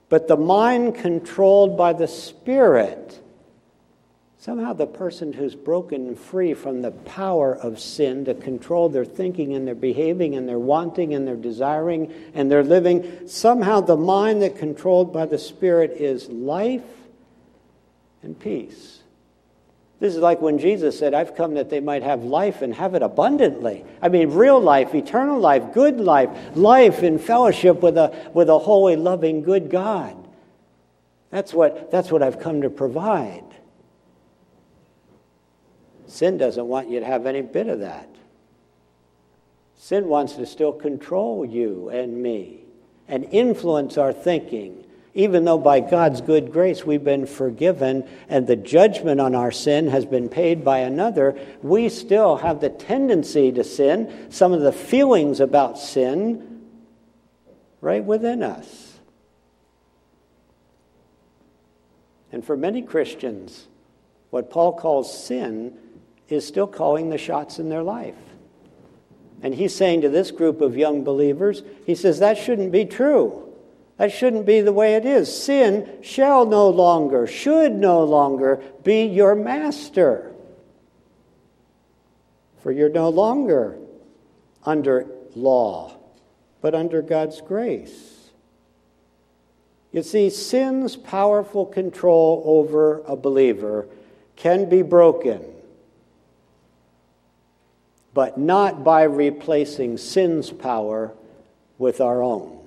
but 0.09 0.27
the 0.27 0.37
mind 0.37 0.95
controlled 0.95 1.77
by 1.77 1.93
the 1.93 2.07
Spirit, 2.07 3.20
somehow 4.41 4.73
the 4.73 4.87
person 4.87 5.31
who's 5.31 5.53
broken 5.53 6.15
free 6.15 6.55
from 6.55 6.81
the 6.81 6.89
power 6.89 7.55
of 7.55 7.79
sin 7.79 8.25
to 8.25 8.33
control 8.33 8.89
their 8.89 9.05
thinking 9.05 9.53
and 9.53 9.67
their 9.67 9.75
behaving 9.75 10.35
and 10.35 10.49
their 10.49 10.57
wanting 10.57 11.13
and 11.13 11.27
their 11.27 11.35
desiring 11.35 12.11
and 12.33 12.49
their 12.49 12.63
living, 12.63 13.27
somehow 13.27 13.79
the 13.79 13.95
mind 13.95 14.41
that 14.41 14.57
controlled 14.57 15.13
by 15.13 15.27
the 15.27 15.37
Spirit 15.37 15.91
is 15.91 16.27
life 16.27 16.81
and 18.23 18.39
peace. 18.39 19.03
This 19.99 20.15
is 20.15 20.21
like 20.21 20.41
when 20.41 20.57
Jesus 20.57 20.97
said, 20.97 21.13
I've 21.13 21.35
come 21.35 21.53
that 21.53 21.69
they 21.69 21.79
might 21.79 22.01
have 22.01 22.23
life 22.23 22.63
and 22.63 22.73
have 22.73 22.95
it 22.95 23.03
abundantly. 23.03 23.85
I 24.01 24.09
mean, 24.09 24.31
real 24.31 24.59
life, 24.59 24.95
eternal 24.95 25.39
life, 25.39 25.71
good 25.71 25.99
life, 25.99 26.31
life 26.55 27.03
in 27.03 27.19
fellowship 27.19 27.83
with 27.83 27.95
a, 27.95 28.31
with 28.33 28.49
a 28.49 28.57
holy, 28.57 28.95
loving, 28.95 29.43
good 29.43 29.69
God. 29.69 30.17
That's 31.29 31.53
what, 31.53 31.91
that's 31.91 32.09
what 32.09 32.23
I've 32.23 32.39
come 32.39 32.63
to 32.63 32.71
provide. 32.71 33.50
Sin 36.11 36.37
doesn't 36.37 36.67
want 36.67 36.89
you 36.89 36.99
to 36.99 37.05
have 37.05 37.25
any 37.25 37.41
bit 37.41 37.67
of 37.67 37.79
that. 37.79 38.07
Sin 39.77 40.07
wants 40.07 40.33
to 40.33 40.45
still 40.45 40.73
control 40.73 41.45
you 41.45 41.89
and 41.89 42.21
me 42.21 42.65
and 43.07 43.25
influence 43.31 43.97
our 43.97 44.13
thinking 44.13 44.81
even 45.13 45.43
though 45.43 45.57
by 45.57 45.81
God's 45.81 46.21
good 46.21 46.53
grace 46.53 46.85
we've 46.85 47.03
been 47.03 47.25
forgiven 47.25 48.07
and 48.29 48.47
the 48.47 48.55
judgment 48.55 49.19
on 49.19 49.35
our 49.35 49.51
sin 49.51 49.87
has 49.87 50.05
been 50.05 50.29
paid 50.29 50.63
by 50.63 50.79
another, 50.79 51.37
we 51.61 51.89
still 51.89 52.37
have 52.37 52.61
the 52.61 52.69
tendency 52.69 53.51
to 53.51 53.63
sin, 53.63 54.27
some 54.29 54.53
of 54.53 54.61
the 54.61 54.71
feelings 54.71 55.41
about 55.41 55.77
sin 55.77 56.61
right 57.81 58.03
within 58.03 58.41
us. 58.41 58.99
And 62.31 62.45
for 62.45 62.55
many 62.55 62.81
Christians, 62.81 63.67
what 64.29 64.49
Paul 64.49 64.71
calls 64.71 65.25
sin 65.25 65.77
is 66.35 66.47
still 66.47 66.67
calling 66.67 67.09
the 67.09 67.17
shots 67.17 67.59
in 67.59 67.69
their 67.69 67.83
life. 67.83 68.15
And 69.41 69.55
he's 69.55 69.75
saying 69.75 70.01
to 70.01 70.09
this 70.09 70.31
group 70.31 70.61
of 70.61 70.77
young 70.77 71.03
believers, 71.03 71.63
he 71.85 71.95
says, 71.95 72.19
that 72.19 72.37
shouldn't 72.37 72.71
be 72.71 72.85
true. 72.85 73.47
That 73.97 74.11
shouldn't 74.11 74.45
be 74.45 74.61
the 74.61 74.73
way 74.73 74.95
it 74.95 75.05
is. 75.05 75.35
Sin 75.35 75.99
shall 76.01 76.45
no 76.45 76.69
longer, 76.69 77.27
should 77.27 77.73
no 77.73 78.03
longer 78.03 78.61
be 78.83 79.05
your 79.05 79.35
master. 79.35 80.31
For 82.61 82.71
you're 82.71 82.89
no 82.89 83.09
longer 83.09 83.77
under 84.63 85.07
law, 85.35 85.97
but 86.61 86.75
under 86.75 87.01
God's 87.01 87.41
grace. 87.41 88.29
You 89.91 90.03
see, 90.03 90.29
sin's 90.29 90.95
powerful 90.95 91.65
control 91.65 92.43
over 92.45 93.01
a 93.07 93.15
believer 93.15 93.87
can 94.35 94.69
be 94.69 94.81
broken, 94.81 95.43
but 98.13 98.37
not 98.37 98.83
by 98.83 99.03
replacing 99.03 99.97
sin's 99.97 100.51
power 100.51 101.13
with 101.77 102.01
our 102.01 102.21
own. 102.21 102.59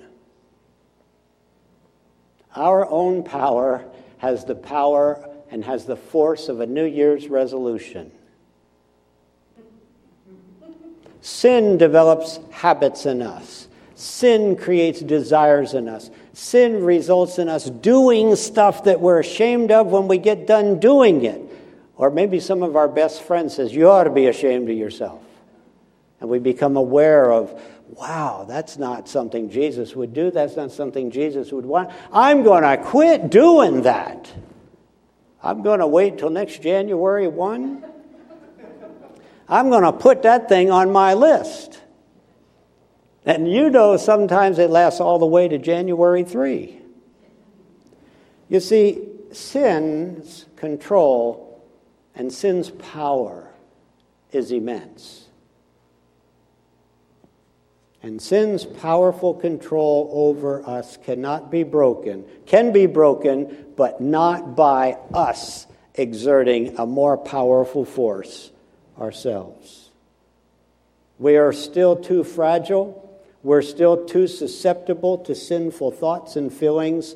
Our 2.55 2.89
own 2.89 3.23
power 3.23 3.85
has 4.17 4.45
the 4.45 4.55
power 4.55 5.29
and 5.51 5.63
has 5.65 5.85
the 5.85 5.95
force 5.95 6.49
of 6.49 6.61
a 6.61 6.65
New 6.65 6.85
Year's 6.85 7.27
resolution. 7.27 8.11
Sin 11.21 11.77
develops 11.77 12.39
habits 12.51 13.05
in 13.05 13.21
us. 13.21 13.67
Sin 13.95 14.55
creates 14.55 14.99
desires 14.99 15.73
in 15.73 15.87
us. 15.87 16.11
Sin 16.33 16.83
results 16.83 17.39
in 17.39 17.49
us 17.49 17.69
doing 17.69 18.35
stuff 18.35 18.83
that 18.83 18.99
we're 18.99 19.19
ashamed 19.19 19.71
of 19.71 19.87
when 19.87 20.07
we 20.07 20.17
get 20.17 20.47
done 20.47 20.79
doing 20.79 21.23
it. 21.25 21.41
Or 21.97 22.11
maybe 22.11 22.39
some 22.39 22.61
of 22.61 22.75
our 22.75 22.87
best 22.87 23.21
friends 23.21 23.55
says, 23.55 23.73
"You 23.73 23.89
ought 23.89 24.03
to 24.03 24.09
be 24.09 24.27
ashamed 24.27 24.69
of 24.69 24.75
yourself." 24.75 25.24
And 26.19 26.29
we 26.29 26.39
become 26.39 26.77
aware 26.77 27.31
of, 27.31 27.59
"Wow, 27.89 28.45
that's 28.47 28.77
not 28.77 29.07
something 29.07 29.49
Jesus 29.49 29.95
would 29.95 30.13
do. 30.13 30.31
That's 30.31 30.55
not 30.55 30.71
something 30.71 31.11
Jesus 31.11 31.51
would 31.51 31.65
want. 31.65 31.89
I'm 32.11 32.43
going 32.43 32.63
to 32.63 32.77
quit 32.83 33.29
doing 33.29 33.81
that. 33.83 34.31
I'm 35.43 35.61
going 35.61 35.79
to 35.79 35.87
wait 35.87 36.17
till 36.17 36.29
next 36.29 36.61
January 36.61 37.27
1. 37.27 37.83
I'm 39.47 39.69
going 39.69 39.83
to 39.83 39.91
put 39.91 40.23
that 40.23 40.49
thing 40.49 40.71
on 40.71 40.91
my 40.91 41.13
list." 41.13 41.81
And 43.25 43.51
you 43.51 43.71
know 43.71 43.97
sometimes 43.97 44.59
it 44.59 44.69
lasts 44.69 45.01
all 45.01 45.17
the 45.17 45.25
way 45.25 45.47
to 45.47 45.57
January 45.57 46.23
3. 46.23 46.79
You 48.47 48.59
see, 48.59 49.07
sin's 49.31 50.45
control 50.55 51.63
and 52.13 52.31
sin's 52.31 52.69
power 52.69 53.49
is 54.31 54.51
immense. 54.51 55.24
And 58.05 58.21
sin's 58.21 58.65
powerful 58.65 59.33
control 59.33 60.09
over 60.13 60.67
us 60.67 60.97
cannot 60.97 61.49
be 61.49 61.63
broken, 61.63 62.23
can 62.45 62.71
be 62.71 62.85
broken, 62.85 63.65
but 63.75 63.99
not 63.99 64.55
by 64.55 64.97
us 65.13 65.65
exerting 65.95 66.77
a 66.77 66.85
more 66.85 67.17
powerful 67.17 67.83
force 67.83 68.51
ourselves. 68.99 69.89
We 71.17 71.37
are 71.37 71.51
still 71.51 71.95
too 71.95 72.23
fragile 72.23 73.05
we're 73.45 73.61
still 73.61 74.05
too 74.07 74.25
susceptible 74.25 75.19
to 75.19 75.35
sinful 75.35 75.91
thoughts 75.91 76.35
and 76.35 76.51
feelings 76.51 77.13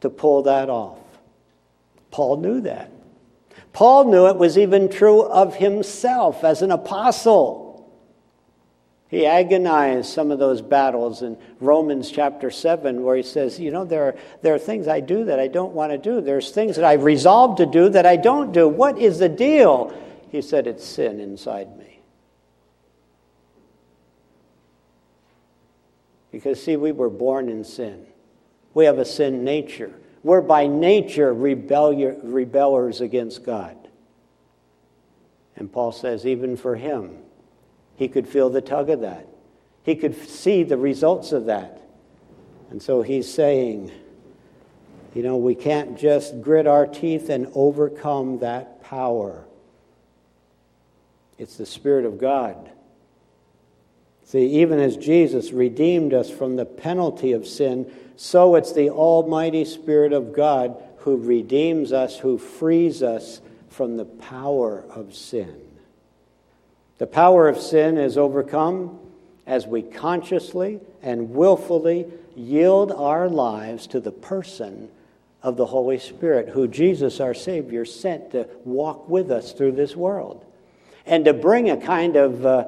to 0.00 0.08
pull 0.08 0.44
that 0.44 0.70
off. 0.70 1.00
Paul 2.12 2.36
knew 2.36 2.60
that. 2.60 2.92
Paul 3.72 4.04
knew 4.04 4.28
it 4.28 4.36
was 4.36 4.56
even 4.56 4.88
true 4.88 5.22
of 5.22 5.56
himself 5.56 6.44
as 6.44 6.62
an 6.62 6.70
apostle. 6.70 7.65
He 9.08 9.24
agonized 9.24 10.08
some 10.10 10.32
of 10.32 10.38
those 10.38 10.60
battles 10.60 11.22
in 11.22 11.38
Romans 11.60 12.10
chapter 12.10 12.50
7, 12.50 13.02
where 13.02 13.16
he 13.16 13.22
says, 13.22 13.60
You 13.60 13.70
know, 13.70 13.84
there 13.84 14.04
are, 14.04 14.16
there 14.42 14.54
are 14.54 14.58
things 14.58 14.88
I 14.88 15.00
do 15.00 15.24
that 15.26 15.38
I 15.38 15.46
don't 15.46 15.72
want 15.72 15.92
to 15.92 15.98
do. 15.98 16.20
There's 16.20 16.50
things 16.50 16.76
that 16.76 16.84
I've 16.84 17.04
resolved 17.04 17.58
to 17.58 17.66
do 17.66 17.88
that 17.90 18.04
I 18.04 18.16
don't 18.16 18.52
do. 18.52 18.66
What 18.68 18.98
is 18.98 19.18
the 19.18 19.28
deal? 19.28 19.96
He 20.30 20.42
said, 20.42 20.66
It's 20.66 20.84
sin 20.84 21.20
inside 21.20 21.76
me. 21.78 22.00
Because, 26.32 26.62
see, 26.62 26.76
we 26.76 26.92
were 26.92 27.08
born 27.08 27.48
in 27.48 27.62
sin. 27.64 28.06
We 28.74 28.84
have 28.86 28.98
a 28.98 29.04
sin 29.04 29.44
nature. 29.44 29.94
We're 30.22 30.42
by 30.42 30.66
nature 30.66 31.32
rebellers 31.32 33.00
against 33.00 33.44
God. 33.44 33.76
And 35.54 35.72
Paul 35.72 35.92
says, 35.92 36.26
even 36.26 36.56
for 36.56 36.74
him, 36.74 37.16
he 37.96 38.08
could 38.08 38.28
feel 38.28 38.50
the 38.50 38.60
tug 38.60 38.90
of 38.90 39.00
that. 39.00 39.26
He 39.82 39.96
could 39.96 40.16
see 40.28 40.62
the 40.62 40.76
results 40.76 41.32
of 41.32 41.46
that. 41.46 41.82
And 42.70 42.82
so 42.82 43.02
he's 43.02 43.32
saying, 43.32 43.90
you 45.14 45.22
know, 45.22 45.36
we 45.36 45.54
can't 45.54 45.98
just 45.98 46.40
grit 46.42 46.66
our 46.66 46.86
teeth 46.86 47.28
and 47.30 47.50
overcome 47.54 48.40
that 48.40 48.82
power. 48.82 49.44
It's 51.38 51.56
the 51.56 51.66
Spirit 51.66 52.04
of 52.04 52.18
God 52.18 52.70
See, 54.26 54.60
even 54.60 54.80
as 54.80 54.96
Jesus 54.96 55.52
redeemed 55.52 56.12
us 56.12 56.28
from 56.28 56.56
the 56.56 56.64
penalty 56.64 57.30
of 57.30 57.46
sin, 57.46 57.88
so 58.16 58.56
it's 58.56 58.72
the 58.72 58.90
Almighty 58.90 59.64
Spirit 59.64 60.12
of 60.12 60.32
God 60.32 60.82
who 60.98 61.16
redeems 61.16 61.92
us, 61.92 62.18
who 62.18 62.36
frees 62.36 63.04
us 63.04 63.40
from 63.68 63.96
the 63.96 64.04
power 64.04 64.84
of 64.90 65.14
sin. 65.14 65.65
The 66.98 67.06
power 67.06 67.48
of 67.48 67.58
sin 67.58 67.98
is 67.98 68.16
overcome 68.16 68.98
as 69.46 69.66
we 69.66 69.82
consciously 69.82 70.80
and 71.02 71.30
willfully 71.30 72.06
yield 72.34 72.90
our 72.90 73.28
lives 73.28 73.86
to 73.88 74.00
the 74.00 74.12
person 74.12 74.88
of 75.42 75.56
the 75.56 75.66
Holy 75.66 75.98
Spirit, 75.98 76.48
who 76.48 76.66
Jesus, 76.66 77.20
our 77.20 77.34
Savior, 77.34 77.84
sent 77.84 78.32
to 78.32 78.48
walk 78.64 79.08
with 79.08 79.30
us 79.30 79.52
through 79.52 79.72
this 79.72 79.94
world 79.94 80.44
and 81.04 81.24
to 81.26 81.32
bring 81.32 81.70
a 81.70 81.76
kind 81.76 82.16
of 82.16 82.44
uh, 82.44 82.64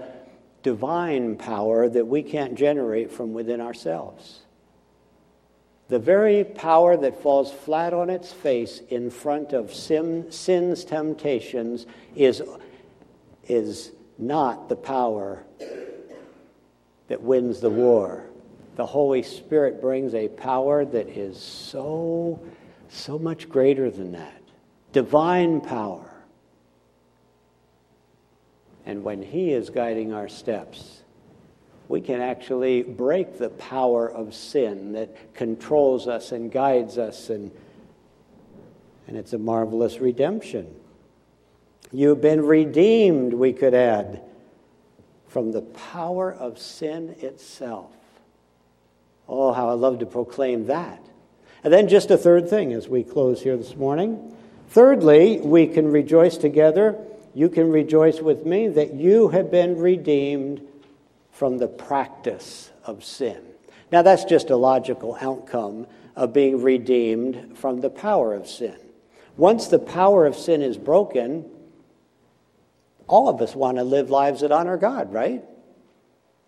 divine 0.62 1.36
power 1.36 1.88
that 1.88 2.06
we 2.06 2.22
can't 2.22 2.54
generate 2.54 3.10
from 3.10 3.32
within 3.32 3.60
ourselves. 3.60 4.40
The 5.88 5.98
very 5.98 6.44
power 6.44 6.96
that 6.98 7.22
falls 7.22 7.50
flat 7.50 7.94
on 7.94 8.10
its 8.10 8.30
face 8.30 8.80
in 8.90 9.10
front 9.10 9.54
of 9.54 9.74
sin, 9.74 10.30
sin's 10.30 10.84
temptations 10.84 11.86
is, 12.14 12.42
is 13.48 13.90
not 14.18 14.68
the 14.68 14.76
power 14.76 15.44
that 17.08 17.22
wins 17.22 17.60
the 17.60 17.70
war. 17.70 18.24
The 18.76 18.86
Holy 18.86 19.22
Spirit 19.22 19.80
brings 19.80 20.14
a 20.14 20.28
power 20.28 20.84
that 20.84 21.08
is 21.08 21.38
so, 21.38 22.40
so 22.88 23.18
much 23.18 23.48
greater 23.48 23.90
than 23.90 24.12
that. 24.12 24.42
Divine 24.92 25.60
power 25.60 26.08
and 28.88 29.04
when 29.04 29.20
He 29.20 29.52
is 29.52 29.68
guiding 29.68 30.14
our 30.14 30.28
steps, 30.28 31.02
we 31.88 32.00
can 32.00 32.22
actually 32.22 32.82
break 32.82 33.36
the 33.36 33.50
power 33.50 34.10
of 34.10 34.34
sin 34.34 34.92
that 34.92 35.34
controls 35.34 36.08
us 36.08 36.32
and 36.32 36.50
guides 36.50 36.96
us, 36.96 37.28
and, 37.28 37.50
and 39.06 39.18
it's 39.18 39.34
a 39.34 39.38
marvelous 39.38 39.98
redemption. 39.98 40.74
You've 41.92 42.20
been 42.20 42.44
redeemed, 42.44 43.32
we 43.34 43.52
could 43.52 43.74
add, 43.74 44.22
from 45.28 45.52
the 45.52 45.62
power 45.62 46.32
of 46.32 46.58
sin 46.58 47.16
itself. 47.20 47.92
Oh, 49.28 49.52
how 49.52 49.68
I 49.68 49.72
love 49.72 49.98
to 50.00 50.06
proclaim 50.06 50.66
that. 50.66 51.00
And 51.64 51.72
then, 51.72 51.88
just 51.88 52.10
a 52.10 52.16
third 52.16 52.48
thing 52.48 52.72
as 52.72 52.88
we 52.88 53.02
close 53.02 53.42
here 53.42 53.56
this 53.56 53.76
morning. 53.76 54.36
Thirdly, 54.68 55.40
we 55.40 55.66
can 55.66 55.90
rejoice 55.90 56.36
together 56.36 56.96
you 57.38 57.48
can 57.48 57.70
rejoice 57.70 58.20
with 58.20 58.44
me 58.44 58.66
that 58.66 58.94
you 58.94 59.28
have 59.28 59.48
been 59.48 59.78
redeemed 59.78 60.60
from 61.30 61.58
the 61.58 61.68
practice 61.68 62.72
of 62.84 63.04
sin. 63.04 63.40
Now, 63.92 64.02
that's 64.02 64.24
just 64.24 64.50
a 64.50 64.56
logical 64.56 65.16
outcome 65.20 65.86
of 66.16 66.32
being 66.32 66.60
redeemed 66.60 67.56
from 67.56 67.80
the 67.80 67.90
power 67.90 68.34
of 68.34 68.48
sin. 68.48 68.74
Once 69.36 69.68
the 69.68 69.78
power 69.78 70.26
of 70.26 70.34
sin 70.34 70.62
is 70.62 70.76
broken, 70.76 71.48
all 73.08 73.28
of 73.28 73.40
us 73.40 73.56
want 73.56 73.78
to 73.78 73.84
live 73.84 74.10
lives 74.10 74.42
that 74.42 74.52
honor 74.52 74.76
God, 74.76 75.12
right? 75.12 75.42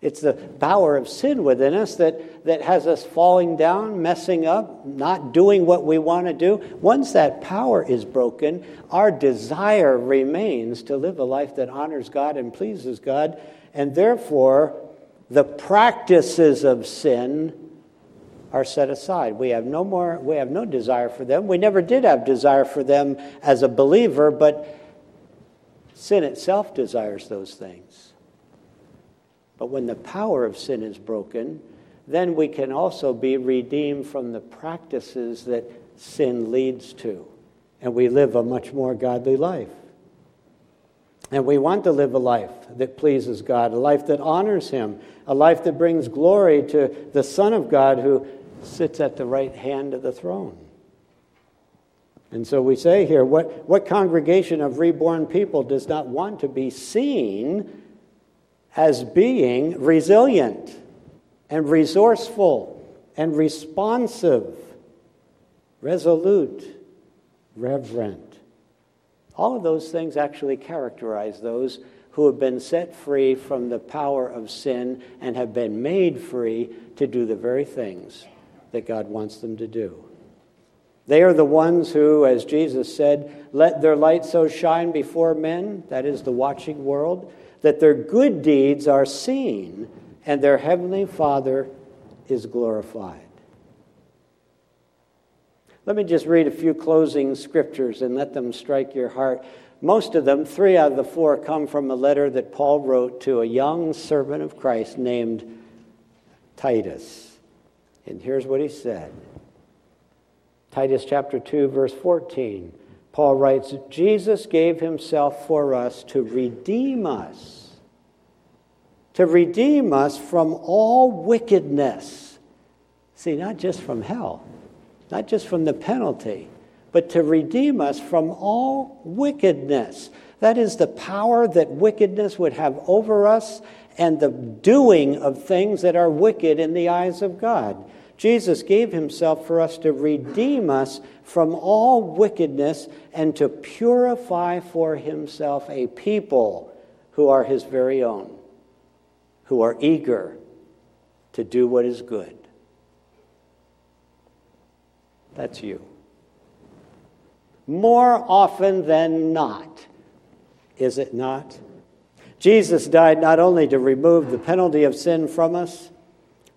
It's 0.01 0.19
the 0.19 0.33
power 0.33 0.97
of 0.97 1.07
sin 1.07 1.43
within 1.43 1.75
us 1.75 1.97
that, 1.97 2.45
that 2.45 2.61
has 2.63 2.87
us 2.87 3.05
falling 3.05 3.55
down, 3.55 4.01
messing 4.01 4.47
up, 4.47 4.83
not 4.85 5.31
doing 5.31 5.67
what 5.67 5.85
we 5.85 5.99
want 5.99 6.25
to 6.25 6.33
do. 6.33 6.57
Once 6.81 7.13
that 7.13 7.41
power 7.41 7.83
is 7.83 8.03
broken, 8.03 8.65
our 8.89 9.11
desire 9.11 9.95
remains 9.95 10.83
to 10.83 10.97
live 10.97 11.19
a 11.19 11.23
life 11.23 11.57
that 11.57 11.69
honors 11.69 12.09
God 12.09 12.35
and 12.35 12.51
pleases 12.51 12.99
God. 12.99 13.39
And 13.75 13.93
therefore, 13.93 14.75
the 15.29 15.43
practices 15.43 16.63
of 16.63 16.87
sin 16.87 17.53
are 18.51 18.65
set 18.65 18.89
aside. 18.89 19.35
We 19.35 19.49
have 19.49 19.65
no 19.65 19.83
more 19.83 20.19
we 20.19 20.35
have 20.37 20.51
no 20.51 20.65
desire 20.65 21.09
for 21.09 21.23
them. 21.23 21.47
We 21.47 21.57
never 21.57 21.81
did 21.81 22.03
have 22.03 22.25
desire 22.25 22.65
for 22.65 22.83
them 22.83 23.17
as 23.41 23.61
a 23.61 23.69
believer, 23.69 24.29
but 24.29 24.80
sin 26.01 26.23
itself 26.23 26.73
desires 26.73 27.27
those 27.27 27.53
things. 27.53 28.13
But 29.59 29.67
when 29.67 29.85
the 29.85 29.93
power 29.93 30.45
of 30.45 30.57
sin 30.57 30.81
is 30.81 30.97
broken, 30.97 31.61
then 32.07 32.33
we 32.33 32.47
can 32.47 32.71
also 32.71 33.13
be 33.13 33.37
redeemed 33.37 34.07
from 34.07 34.31
the 34.31 34.39
practices 34.39 35.45
that 35.45 35.63
sin 35.97 36.51
leads 36.51 36.93
to. 36.93 37.27
And 37.81 37.93
we 37.93 38.09
live 38.09 38.35
a 38.35 38.41
much 38.41 38.73
more 38.73 38.95
godly 38.95 39.37
life. 39.37 39.69
And 41.29 41.45
we 41.45 41.59
want 41.59 41.83
to 41.83 41.91
live 41.91 42.15
a 42.15 42.19
life 42.19 42.49
that 42.77 42.97
pleases 42.97 43.43
God, 43.43 43.71
a 43.71 43.77
life 43.77 44.07
that 44.07 44.19
honors 44.19 44.71
Him, 44.71 44.99
a 45.27 45.35
life 45.35 45.63
that 45.65 45.77
brings 45.77 46.07
glory 46.07 46.63
to 46.69 46.95
the 47.13 47.23
Son 47.23 47.53
of 47.53 47.69
God 47.69 47.99
who 47.99 48.25
sits 48.63 48.99
at 48.99 49.17
the 49.17 49.25
right 49.27 49.55
hand 49.55 49.93
of 49.93 50.01
the 50.01 50.11
throne. 50.11 50.57
And 52.31 52.47
so 52.47 52.61
we 52.61 52.77
say 52.77 53.05
here 53.05 53.25
what, 53.25 53.67
what 53.67 53.85
congregation 53.85 54.61
of 54.61 54.79
reborn 54.79 55.25
people 55.25 55.63
does 55.63 55.87
not 55.87 56.07
want 56.07 56.39
to 56.39 56.47
be 56.47 56.69
seen 56.69 57.81
as 58.75 59.03
being 59.03 59.79
resilient 59.81 60.73
and 61.49 61.69
resourceful 61.69 62.77
and 63.17 63.35
responsive, 63.35 64.55
resolute, 65.81 66.63
reverent? 67.57 68.39
All 69.35 69.57
of 69.57 69.63
those 69.63 69.91
things 69.91 70.15
actually 70.15 70.55
characterize 70.55 71.41
those 71.41 71.79
who 72.11 72.27
have 72.27 72.39
been 72.39 72.59
set 72.59 72.95
free 72.95 73.35
from 73.35 73.69
the 73.69 73.79
power 73.79 74.27
of 74.27 74.49
sin 74.49 75.01
and 75.19 75.35
have 75.35 75.53
been 75.53 75.81
made 75.81 76.21
free 76.21 76.69
to 76.95 77.07
do 77.07 77.25
the 77.25 77.35
very 77.35 77.65
things 77.65 78.25
that 78.71 78.85
God 78.85 79.07
wants 79.07 79.37
them 79.37 79.57
to 79.57 79.67
do. 79.67 80.10
They 81.07 81.23
are 81.23 81.33
the 81.33 81.45
ones 81.45 81.91
who, 81.91 82.25
as 82.25 82.45
Jesus 82.45 82.95
said, 82.95 83.47
let 83.51 83.81
their 83.81 83.95
light 83.95 84.23
so 84.25 84.47
shine 84.47 84.91
before 84.91 85.33
men, 85.33 85.83
that 85.89 86.05
is 86.05 86.23
the 86.23 86.31
watching 86.31 86.85
world, 86.85 87.33
that 87.61 87.79
their 87.79 87.93
good 87.93 88.41
deeds 88.41 88.87
are 88.87 89.05
seen 89.05 89.89
and 90.25 90.41
their 90.41 90.57
heavenly 90.57 91.05
Father 91.05 91.67
is 92.27 92.45
glorified. 92.45 93.19
Let 95.85 95.95
me 95.95 96.03
just 96.03 96.27
read 96.27 96.47
a 96.47 96.51
few 96.51 96.73
closing 96.73 97.33
scriptures 97.33 98.03
and 98.03 98.15
let 98.15 98.33
them 98.33 98.53
strike 98.53 98.93
your 98.93 99.09
heart. 99.09 99.43
Most 99.81 100.13
of 100.13 100.25
them, 100.25 100.45
three 100.45 100.77
out 100.77 100.91
of 100.91 100.97
the 100.97 101.03
four, 101.03 101.37
come 101.37 101.65
from 101.65 101.89
a 101.89 101.95
letter 101.95 102.29
that 102.29 102.53
Paul 102.53 102.81
wrote 102.81 103.21
to 103.21 103.41
a 103.41 103.45
young 103.45 103.93
servant 103.93 104.43
of 104.43 104.57
Christ 104.57 104.99
named 104.99 105.63
Titus. 106.55 107.35
And 108.05 108.21
here's 108.21 108.45
what 108.45 108.61
he 108.61 108.67
said 108.67 109.11
Titus 110.71 111.03
chapter 111.05 111.37
2, 111.37 111.67
verse 111.67 111.93
14. 111.93 112.73
Paul 113.11 113.35
writes, 113.35 113.73
Jesus 113.89 114.45
gave 114.45 114.79
himself 114.79 115.45
for 115.45 115.75
us 115.75 116.03
to 116.05 116.23
redeem 116.23 117.05
us, 117.05 117.71
to 119.13 119.25
redeem 119.25 119.91
us 119.91 120.17
from 120.17 120.53
all 120.53 121.11
wickedness. 121.11 122.39
See, 123.15 123.35
not 123.35 123.57
just 123.57 123.81
from 123.81 124.01
hell, 124.01 124.45
not 125.11 125.27
just 125.27 125.45
from 125.45 125.65
the 125.65 125.73
penalty, 125.73 126.47
but 126.93 127.09
to 127.11 127.21
redeem 127.21 127.81
us 127.81 127.99
from 127.99 128.31
all 128.31 129.01
wickedness. 129.03 130.09
That 130.39 130.57
is 130.57 130.77
the 130.77 130.87
power 130.87 131.47
that 131.49 131.69
wickedness 131.69 132.39
would 132.39 132.53
have 132.53 132.79
over 132.87 133.27
us 133.27 133.61
and 133.97 134.19
the 134.19 134.29
doing 134.29 135.17
of 135.17 135.43
things 135.43 135.81
that 135.81 135.97
are 135.97 136.09
wicked 136.09 136.59
in 136.59 136.73
the 136.73 136.89
eyes 136.89 137.21
of 137.21 137.39
God. 137.39 137.91
Jesus 138.21 138.61
gave 138.61 138.91
himself 138.91 139.47
for 139.47 139.59
us 139.59 139.79
to 139.79 139.91
redeem 139.91 140.69
us 140.69 141.01
from 141.23 141.55
all 141.55 142.03
wickedness 142.03 142.87
and 143.13 143.35
to 143.37 143.49
purify 143.49 144.59
for 144.59 144.95
himself 144.95 145.67
a 145.71 145.87
people 145.87 146.71
who 147.13 147.29
are 147.29 147.43
his 147.43 147.63
very 147.63 148.03
own, 148.03 148.37
who 149.45 149.61
are 149.61 149.75
eager 149.79 150.37
to 151.33 151.43
do 151.43 151.67
what 151.67 151.83
is 151.83 152.03
good. 152.03 152.37
That's 155.33 155.63
you. 155.63 155.83
More 157.65 158.23
often 158.29 158.85
than 158.85 159.33
not, 159.33 159.87
is 160.77 160.99
it 160.99 161.11
not? 161.11 161.57
Jesus 162.37 162.85
died 162.85 163.19
not 163.19 163.39
only 163.39 163.67
to 163.69 163.79
remove 163.79 164.29
the 164.29 164.37
penalty 164.37 164.83
of 164.83 164.93
sin 164.93 165.27
from 165.27 165.55
us, 165.55 165.89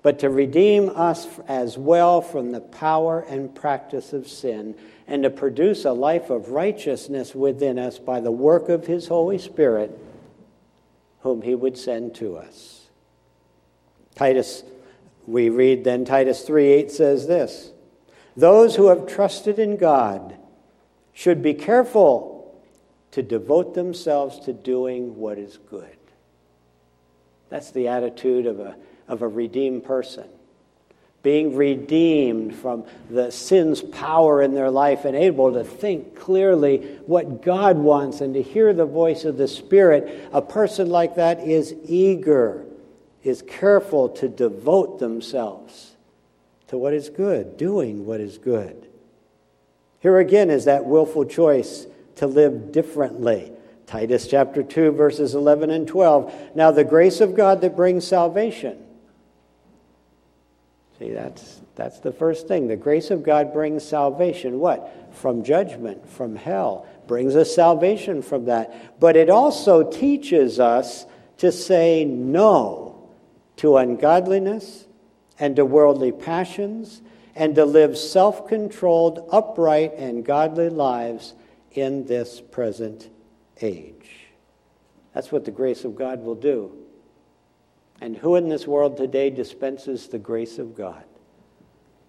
but 0.05 0.19
to 0.19 0.29
redeem 0.29 0.91
us 0.95 1.27
as 1.49 1.79
well 1.79 2.21
from 2.21 2.53
the 2.53 2.61
power 2.61 3.21
and 3.21 3.55
practice 3.55 4.13
of 4.13 4.29
sin, 4.29 4.75
and 5.07 5.23
to 5.23 5.31
produce 5.31 5.87
a 5.87 5.93
life 5.93 6.29
of 6.29 6.51
righteousness 6.51 7.35
within 7.35 7.79
us 7.79 7.99
by 7.99 8.21
the 8.21 8.31
work 8.31 8.69
of 8.69 8.87
His 8.87 9.09
Holy 9.09 9.39
Spirit, 9.39 9.99
whom 11.21 11.41
He 11.41 11.55
would 11.55 11.79
send 11.79 12.15
to 12.17 12.37
us. 12.37 12.89
Titus, 14.15 14.63
we 15.27 15.49
read 15.49 15.85
then, 15.85 16.05
Titus 16.05 16.43
3 16.43 16.67
8 16.67 16.91
says 16.91 17.27
this 17.27 17.73
Those 18.37 18.77
who 18.77 18.89
have 18.89 19.07
trusted 19.07 19.59
in 19.59 19.79
God 19.79 20.37
should 21.15 21.43
be 21.43 21.55
careful 21.55 22.63
to 23.13 23.23
devote 23.23 23.73
themselves 23.73 24.39
to 24.41 24.53
doing 24.53 25.17
what 25.17 25.39
is 25.39 25.57
good. 25.71 25.97
That's 27.49 27.71
the 27.71 27.89
attitude 27.89 28.45
of 28.45 28.61
a 28.61 28.77
of 29.09 29.23
a 29.23 29.29
redeemed 29.29 29.85
person. 29.85 30.25
Being 31.23 31.57
redeemed 31.57 32.55
from 32.55 32.85
the 33.09 33.31
sin's 33.31 33.81
power 33.81 34.43
in 34.43 34.55
their 34.55 34.71
life 34.71 35.07
and 35.07 35.17
able 35.17 35.55
to 35.55 35.65
think 35.65 36.15
clearly 36.15 36.99
what 37.07 37.43
God 37.43 37.79
wants 37.79 38.21
and 38.21 38.35
to 38.35 38.43
hear 38.43 38.75
the 38.75 38.85
voice 38.85 39.25
of 39.25 39.39
the 39.39 39.49
Spirit, 39.49 40.29
a 40.33 40.43
person 40.43 40.91
like 40.91 41.15
that 41.17 41.41
is 41.41 41.75
eager, 41.85 42.67
is 43.23 43.41
careful 43.41 44.11
to 44.11 44.29
devote 44.29 44.99
themselves 44.99 45.93
to 46.69 46.77
what 46.77 46.93
is 46.93 47.09
good, 47.09 47.57
doing 47.57 48.05
what 48.05 48.21
is 48.21 48.37
good. 48.37 48.87
Here 50.01 50.19
again 50.19 50.51
is 50.51 50.67
that 50.67 50.85
willful 50.85 51.25
choice 51.25 51.87
to 52.17 52.27
live 52.27 52.73
differently. 52.73 53.51
Titus 53.87 54.29
chapter 54.29 54.63
2, 54.63 54.93
verses 54.93 55.35
11 55.35 55.71
and 55.71 55.89
12. 55.89 56.55
Now, 56.55 56.71
the 56.71 56.85
grace 56.85 57.23
of 57.23 57.35
God 57.35 57.63
that 57.63 57.77
brings 57.77 58.07
salvation 58.07 58.84
See, 60.99 61.11
that's, 61.11 61.61
that's 61.75 61.99
the 62.01 62.13
first 62.13 62.47
thing. 62.47 62.69
The 62.69 62.77
grace 62.77 63.11
of 63.11 63.25
God 63.25 63.53
brings 63.53 63.85
salvation. 63.85 64.61
What? 64.61 65.15
From 65.15 65.43
judgment, 65.43 66.09
from 66.09 66.37
hell. 66.37 66.87
Brings 67.09 67.35
us 67.35 67.55
salvation 67.55 68.23
from 68.23 68.45
that. 68.45 69.01
But 69.01 69.17
it 69.17 69.29
also 69.29 69.91
teaches 69.91 70.61
us 70.61 71.05
to 71.39 71.51
say 71.51 72.05
no 72.05 73.11
to 73.57 73.77
ungodliness 73.77 74.87
and 75.39 75.57
to 75.57 75.65
worldly 75.65 76.13
passions 76.13 77.03
and 77.35 77.57
to 77.57 77.65
live 77.65 77.99
self 77.99 78.47
controlled, 78.47 79.29
upright, 79.33 79.95
and 79.95 80.25
godly 80.25 80.69
lives 80.69 81.35
in 81.73 82.07
this 82.07 82.41
present 82.41 83.11
age. 83.61 84.11
That's 85.13 85.33
what 85.33 85.45
the 85.45 85.51
grace 85.51 85.85
of 85.85 85.97
God 85.97 86.23
will 86.23 86.37
do. 86.37 86.84
And 88.01 88.17
who 88.17 88.37
in 88.37 88.49
this 88.49 88.67
world 88.67 88.97
today 88.97 89.31
dispenses 89.31 90.09
the 90.09 90.19
grace 90.19 90.59
of 90.59 90.77
God? 90.77 91.05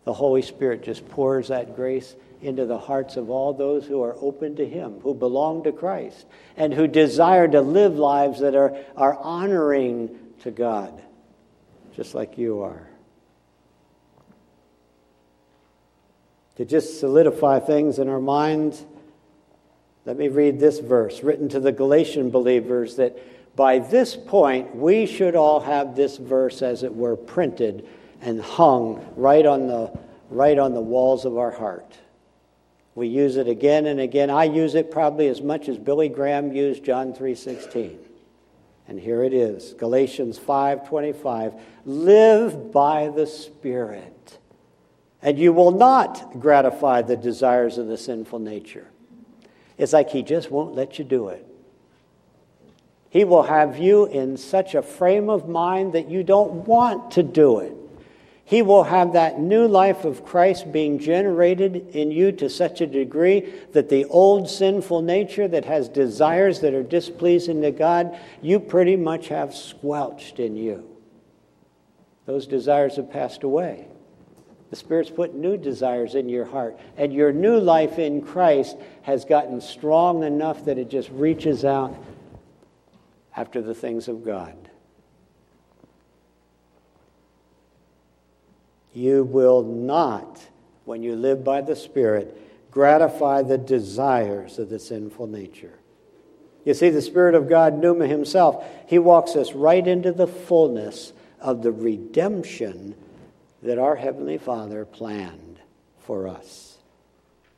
The 0.03 0.13
Holy 0.13 0.41
Spirit 0.41 0.83
just 0.83 1.07
pours 1.09 1.47
that 1.47 1.75
grace 1.75 2.15
into 2.41 2.65
the 2.65 2.77
hearts 2.77 3.17
of 3.17 3.29
all 3.29 3.53
those 3.53 3.85
who 3.85 4.03
are 4.03 4.15
open 4.19 4.55
to 4.57 4.67
Him, 4.67 4.99
who 5.01 5.13
belong 5.13 5.63
to 5.63 5.71
Christ, 5.71 6.25
and 6.55 6.73
who 6.73 6.87
desire 6.87 7.47
to 7.47 7.61
live 7.61 7.97
lives 7.97 8.39
that 8.39 8.55
are, 8.55 8.77
are 8.95 9.15
honoring 9.15 10.15
to 10.43 10.51
God, 10.51 11.01
just 11.95 12.13
like 12.13 12.37
you 12.37 12.61
are. 12.61 12.87
To 16.57 16.65
just 16.65 16.99
solidify 16.99 17.59
things 17.59 17.99
in 17.99 18.07
our 18.07 18.21
minds, 18.21 18.85
let 20.05 20.17
me 20.17 20.27
read 20.27 20.59
this 20.59 20.79
verse 20.79 21.23
written 21.23 21.49
to 21.49 21.59
the 21.59 21.71
Galatian 21.71 22.29
believers 22.29 22.97
that 22.97 23.17
by 23.55 23.79
this 23.79 24.15
point, 24.15 24.75
we 24.75 25.05
should 25.05 25.35
all 25.35 25.61
have 25.61 25.95
this 25.95 26.17
verse, 26.17 26.61
as 26.61 26.83
it 26.83 26.93
were, 26.93 27.15
printed 27.15 27.87
and 28.21 28.41
hung 28.41 29.05
right 29.15 29.45
on 29.45 29.67
the, 29.67 29.97
right 30.29 30.57
on 30.57 30.73
the 30.73 30.81
walls 30.81 31.25
of 31.25 31.37
our 31.37 31.51
heart. 31.51 31.97
We 32.95 33.07
use 33.07 33.35
it 33.37 33.47
again 33.47 33.85
and 33.85 33.99
again. 33.99 34.29
I 34.29 34.45
use 34.45 34.73
it 34.73 34.89
probably 34.89 35.27
as 35.27 35.41
much 35.41 35.67
as 35.67 35.77
Billy 35.77 36.09
Graham 36.09 36.53
used 36.53 36.83
John 36.83 37.13
3:16. 37.13 37.97
And 38.87 38.99
here 38.99 39.23
it 39.23 39.33
is, 39.33 39.73
Galatians 39.73 40.37
5:25, 40.37 41.59
live 41.85 42.71
by 42.71 43.09
the 43.09 43.25
Spirit, 43.25 44.37
and 45.21 45.37
you 45.37 45.51
will 45.51 45.71
not 45.71 46.39
gratify 46.39 47.01
the 47.01 47.17
desires 47.17 47.77
of 47.77 47.87
the 47.87 47.97
sinful 47.97 48.39
nature. 48.39 48.87
It's 49.77 49.91
like 49.91 50.11
he 50.11 50.23
just 50.23 50.51
won't 50.51 50.75
let 50.75 50.97
you 50.97 51.03
do 51.03 51.27
it. 51.29 51.45
He 53.15 53.23
will 53.23 53.43
have 53.43 53.79
you 53.79 54.07
in 54.07 54.35
such 54.35 54.75
a 54.75 54.81
frame 54.81 55.29
of 55.29 55.47
mind 55.47 55.93
that 55.93 56.11
you 56.11 56.21
don't 56.21 56.67
want 56.67 57.11
to 57.11 57.23
do 57.23 57.59
it. 57.59 57.73
He 58.43 58.61
will 58.61 58.83
have 58.83 59.13
that 59.13 59.39
new 59.39 59.69
life 59.69 60.03
of 60.03 60.25
Christ 60.25 60.69
being 60.73 60.99
generated 60.99 61.95
in 61.95 62.11
you 62.11 62.33
to 62.33 62.49
such 62.49 62.81
a 62.81 62.85
degree 62.85 63.53
that 63.71 63.87
the 63.87 64.03
old 64.03 64.49
sinful 64.49 65.01
nature 65.01 65.47
that 65.47 65.63
has 65.63 65.87
desires 65.87 66.59
that 66.59 66.73
are 66.73 66.83
displeasing 66.83 67.61
to 67.61 67.71
God, 67.71 68.19
you 68.41 68.59
pretty 68.59 68.97
much 68.97 69.29
have 69.29 69.55
squelched 69.55 70.41
in 70.41 70.57
you. 70.57 70.85
Those 72.25 72.45
desires 72.45 72.97
have 72.97 73.09
passed 73.09 73.43
away. 73.43 73.87
The 74.71 74.75
Spirit's 74.75 75.09
put 75.09 75.33
new 75.33 75.55
desires 75.55 76.15
in 76.15 76.27
your 76.27 76.43
heart, 76.43 76.77
and 76.97 77.13
your 77.13 77.31
new 77.31 77.61
life 77.61 77.97
in 77.97 78.21
Christ 78.21 78.75
has 79.03 79.23
gotten 79.23 79.61
strong 79.61 80.23
enough 80.23 80.65
that 80.65 80.77
it 80.77 80.89
just 80.89 81.09
reaches 81.11 81.63
out 81.63 81.95
after 83.35 83.61
the 83.61 83.75
things 83.75 84.07
of 84.07 84.23
God. 84.23 84.55
You 88.93 89.23
will 89.23 89.61
not, 89.61 90.41
when 90.85 91.03
you 91.03 91.15
live 91.15 91.43
by 91.43 91.61
the 91.61 91.75
Spirit, 91.75 92.41
gratify 92.71 93.41
the 93.41 93.57
desires 93.57 94.57
of 94.57 94.69
the 94.69 94.79
sinful 94.79 95.27
nature. 95.27 95.73
You 96.63 96.73
see, 96.73 96.89
the 96.89 97.01
Spirit 97.01 97.35
of 97.35 97.49
God, 97.49 97.77
Pneuma 97.77 98.07
himself, 98.07 98.65
he 98.87 98.97
walks 98.97 99.35
us 99.35 99.53
right 99.53 99.85
into 99.85 100.11
the 100.11 100.27
fullness 100.27 101.13
of 101.39 101.61
the 101.61 101.71
redemption 101.71 102.95
that 103.61 103.77
our 103.77 103.95
Heavenly 103.95 104.37
Father 104.37 104.85
planned 104.85 105.59
for 105.99 106.27
us. 106.27 106.77